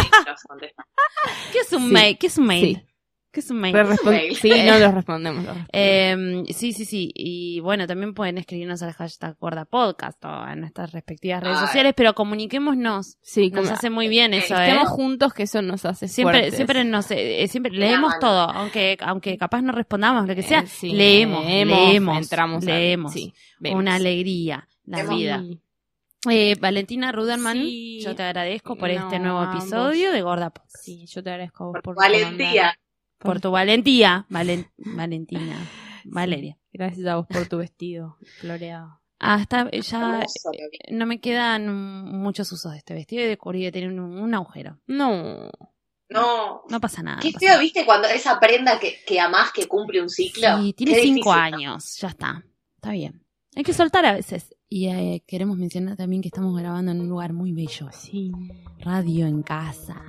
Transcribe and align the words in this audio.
¿Qué 1.53 1.59
es 1.59 1.73
un 1.73 1.83
Sí. 1.89 1.93
mail? 1.93 2.19
¿Qué 2.19 2.27
es 2.29 2.39
un 2.39 2.47
mail? 2.47 2.87
¿Qué 3.33 3.39
es 3.41 3.51
un 3.51 3.59
mail? 3.61 3.73
Re 3.75 3.85
respon- 3.85 4.11
Mail. 4.11 4.35
sí, 4.37 4.51
no 4.51 4.79
los 4.79 4.93
respondemos. 4.95 5.45
los 5.45 5.55
respondemos. 5.57 5.69
Eh, 5.73 6.45
sí, 6.53 6.73
sí, 6.73 6.85
sí. 6.85 7.13
Y 7.15 7.61
bueno, 7.61 7.87
también 7.87 8.13
pueden 8.13 8.39
escribirnos 8.39 8.83
al 8.83 8.93
hashtag 8.93 9.37
Gorda 9.39 9.65
Podcast 9.67 10.25
o 10.25 10.49
en 10.49 10.61
nuestras 10.61 10.91
respectivas 10.91 11.41
redes 11.43 11.59
Ay. 11.61 11.67
sociales, 11.67 11.93
pero 11.97 12.13
comuniquémonos. 12.15 13.19
sí, 13.23 13.51
Nos 13.51 13.61
como- 13.67 13.75
hace 13.75 13.89
muy 13.89 14.09
bien 14.09 14.35
eso, 14.35 14.57
¿eh? 14.57 14.67
estemos 14.69 14.89
juntos 14.89 15.33
que 15.33 15.45
eso 15.45 15.63
nos 15.63 15.85
hace 15.85 16.09
Siempre, 16.09 16.39
fuertes. 16.41 16.57
siempre 16.57 16.85
nos, 16.85 17.09
eh, 17.13 17.47
siempre 17.49 17.71
la 17.73 17.79
leemos 17.87 18.15
todo, 18.21 18.51
aunque, 18.51 18.97
aunque 19.01 19.39
capaz 19.39 19.63
no 19.63 19.71
respondamos, 19.73 20.27
lo 20.27 20.35
que 20.35 20.43
sea, 20.43 20.61
Eh, 20.61 20.67
sí, 20.67 20.91
leemos, 20.91 21.45
leemos, 21.45 22.19
entramos, 22.19 22.65
a- 22.65 22.67
leemos. 22.67 23.13
sí, 23.13 23.33
vemos. 23.61 23.79
una 23.79 23.95
alegría, 23.95 24.67
la 24.87 25.05
vida. 25.05 25.45
Eh, 26.29 26.55
Valentina 26.61 27.13
Ruderman, 27.13 27.57
Sí. 27.59 28.01
yo 28.05 28.15
te 28.15 28.23
agradezco 28.25 28.77
por 28.77 28.91
este 28.91 29.19
nuevo 29.19 29.39
ambos. 29.39 29.63
episodio 29.65 30.13
de 30.13 30.21
Gorda 30.21 30.51
Podcast. 30.51 30.77
Sí, 30.85 31.07
yo 31.07 31.23
te 31.23 31.31
agradezco 31.31 31.69
a 31.71 31.73
Por 31.73 31.83
por, 31.83 31.95
valentía. 31.97 32.47
mandar- 32.47 32.79
Por 33.21 33.41
tu 33.41 33.51
valentía, 33.51 34.27
Valen- 34.31 34.71
Valentina, 34.79 35.57
Valeria. 36.05 36.57
Gracias 36.73 37.07
a 37.07 37.17
vos 37.17 37.27
por 37.27 37.47
tu 37.49 37.59
vestido 37.59 38.17
floreado. 38.41 39.01
Hasta 39.19 39.71
ya 39.71 39.99
Hermoso, 39.99 40.51
lo 40.53 40.71
vi. 40.71 40.97
no 40.97 41.05
me 41.05 41.21
quedan 41.21 41.69
muchos 42.05 42.51
usos 42.53 42.73
de 42.73 42.79
este 42.79 42.95
vestido 42.95 43.23
y 43.23 43.27
descubrí 43.29 43.61
que 43.61 43.73
tiene 43.73 43.89
un, 43.89 44.01
un 44.01 44.35
agujero. 44.35 44.79
No. 44.87 45.51
No. 46.09 46.63
No 46.69 46.81
pasa 46.81 47.03
nada. 47.03 47.21
Qué 47.21 47.33
feo, 47.33 47.59
¿viste? 47.61 47.85
Cuando 47.85 48.09
esa 48.09 48.41
prenda 48.41 48.81
que, 48.81 48.97
que 49.07 49.21
amás 49.21 49.53
que 49.53 49.67
cumple 49.69 50.01
un 50.01 50.09
ciclo. 50.09 50.59
Sí, 50.63 50.73
tiene 50.73 50.95
Qué 50.95 51.03
cinco 51.03 51.35
difícil, 51.35 51.51
¿no? 51.51 51.57
años, 51.57 51.97
ya 52.01 52.09
está. 52.09 52.45
Está 52.77 52.93
bien. 52.93 53.23
Hay 53.55 53.63
que 53.63 53.73
soltar 53.75 54.07
a 54.07 54.13
veces. 54.15 54.57
Y 54.69 54.87
eh, 54.89 55.23
queremos 55.27 55.59
mencionar 55.59 55.97
también 55.97 56.23
que 56.23 56.29
estamos 56.29 56.57
grabando 56.59 56.91
en 56.93 57.01
un 57.01 57.09
lugar 57.09 57.33
muy 57.33 57.53
bello. 57.53 57.89
Sí. 57.93 58.33
Radio 58.79 59.27
en 59.27 59.43
casa. 59.43 60.01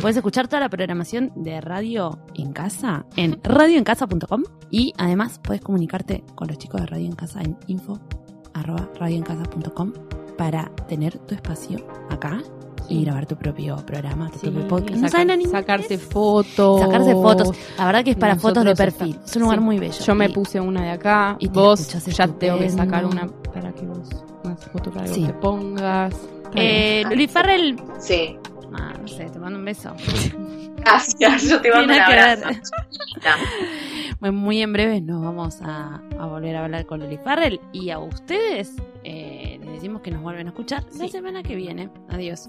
Puedes 0.00 0.16
escuchar 0.16 0.48
toda 0.48 0.60
la 0.60 0.68
programación 0.68 1.30
de 1.36 1.60
Radio 1.60 2.18
en 2.34 2.52
Casa 2.52 3.04
en 3.16 3.38
radioencasa.com 3.42 4.42
y 4.70 4.92
además 4.98 5.38
puedes 5.42 5.62
comunicarte 5.62 6.24
con 6.34 6.48
los 6.48 6.58
chicos 6.58 6.80
de 6.80 6.86
Radio 6.86 7.06
en 7.06 7.12
Casa 7.14 7.40
en 7.42 7.56
info 7.68 8.00
arroba 8.54 8.88
radioencasa.com 8.98 9.92
para 10.36 10.70
tener 10.88 11.18
tu 11.18 11.34
espacio 11.34 11.86
acá 12.10 12.40
y 12.88 13.04
grabar 13.04 13.26
tu 13.26 13.36
propio 13.36 13.76
programa, 13.86 14.28
tu 14.30 14.38
Sí, 14.40 14.46
propio 14.50 14.66
podcast. 14.68 14.94
sacar- 14.96 15.02
¿No 15.02 15.08
saben 15.10 15.38
ni- 15.38 15.44
sacarse 15.46 15.98
fotos. 15.98 16.80
sacarse 16.80 17.12
fotos. 17.12 17.50
La 17.78 17.86
verdad 17.86 18.04
que 18.04 18.10
es 18.10 18.16
para 18.16 18.36
fotos 18.36 18.64
de 18.64 18.74
perfil. 18.74 19.10
está- 19.10 19.24
Es 19.24 19.36
un 19.36 19.42
lugar 19.42 19.58
sí. 19.58 19.64
muy 19.64 19.78
bello. 19.78 20.04
Yo 20.04 20.14
me 20.16 20.30
puse 20.30 20.60
una 20.60 20.82
de 20.82 20.90
acá. 20.90 21.36
y 21.38 21.48
te 21.48 21.58
vos 21.60 21.88
ya 22.06 22.26
tengo 22.28 22.58
que 22.58 22.70
sacar 22.70 23.06
una 23.06 23.28
para 23.54 23.72
que 23.72 23.86
vos. 23.86 24.08
Una 24.42 24.56
foto 24.56 24.90
para 24.90 25.06
que 25.06 25.14
Sí. 25.14 25.20
vos 25.20 25.28
te 25.28 25.34
pongas. 25.34 26.14
Eh, 26.54 27.04
Luli 27.08 27.28
Farrell, 27.28 27.80
Sí. 27.98 28.36
Ah, 28.74 28.94
no 29.00 29.08
sé, 29.08 29.30
te 29.30 29.38
mando 29.38 29.58
un 29.58 29.64
beso. 29.64 29.94
Gracias, 30.76 31.48
yo 31.48 31.60
te 31.60 31.70
mando 31.70 31.92
un 31.94 32.00
abrazo. 32.00 32.48
Bueno, 34.20 34.38
muy 34.38 34.62
en 34.62 34.72
breve 34.72 35.00
nos 35.00 35.20
vamos 35.20 35.60
a, 35.62 36.00
a 36.16 36.26
volver 36.26 36.54
a 36.54 36.62
hablar 36.62 36.86
con 36.86 37.00
Luli 37.00 37.18
Farrell 37.18 37.60
y 37.72 37.90
a 37.90 37.98
ustedes 37.98 38.76
eh, 39.02 39.58
les 39.60 39.72
decimos 39.72 40.00
que 40.00 40.12
nos 40.12 40.22
vuelven 40.22 40.46
a 40.46 40.50
escuchar 40.50 40.84
la 40.96 41.08
semana 41.08 41.42
que 41.42 41.56
viene. 41.56 41.90
Adiós. 42.08 42.48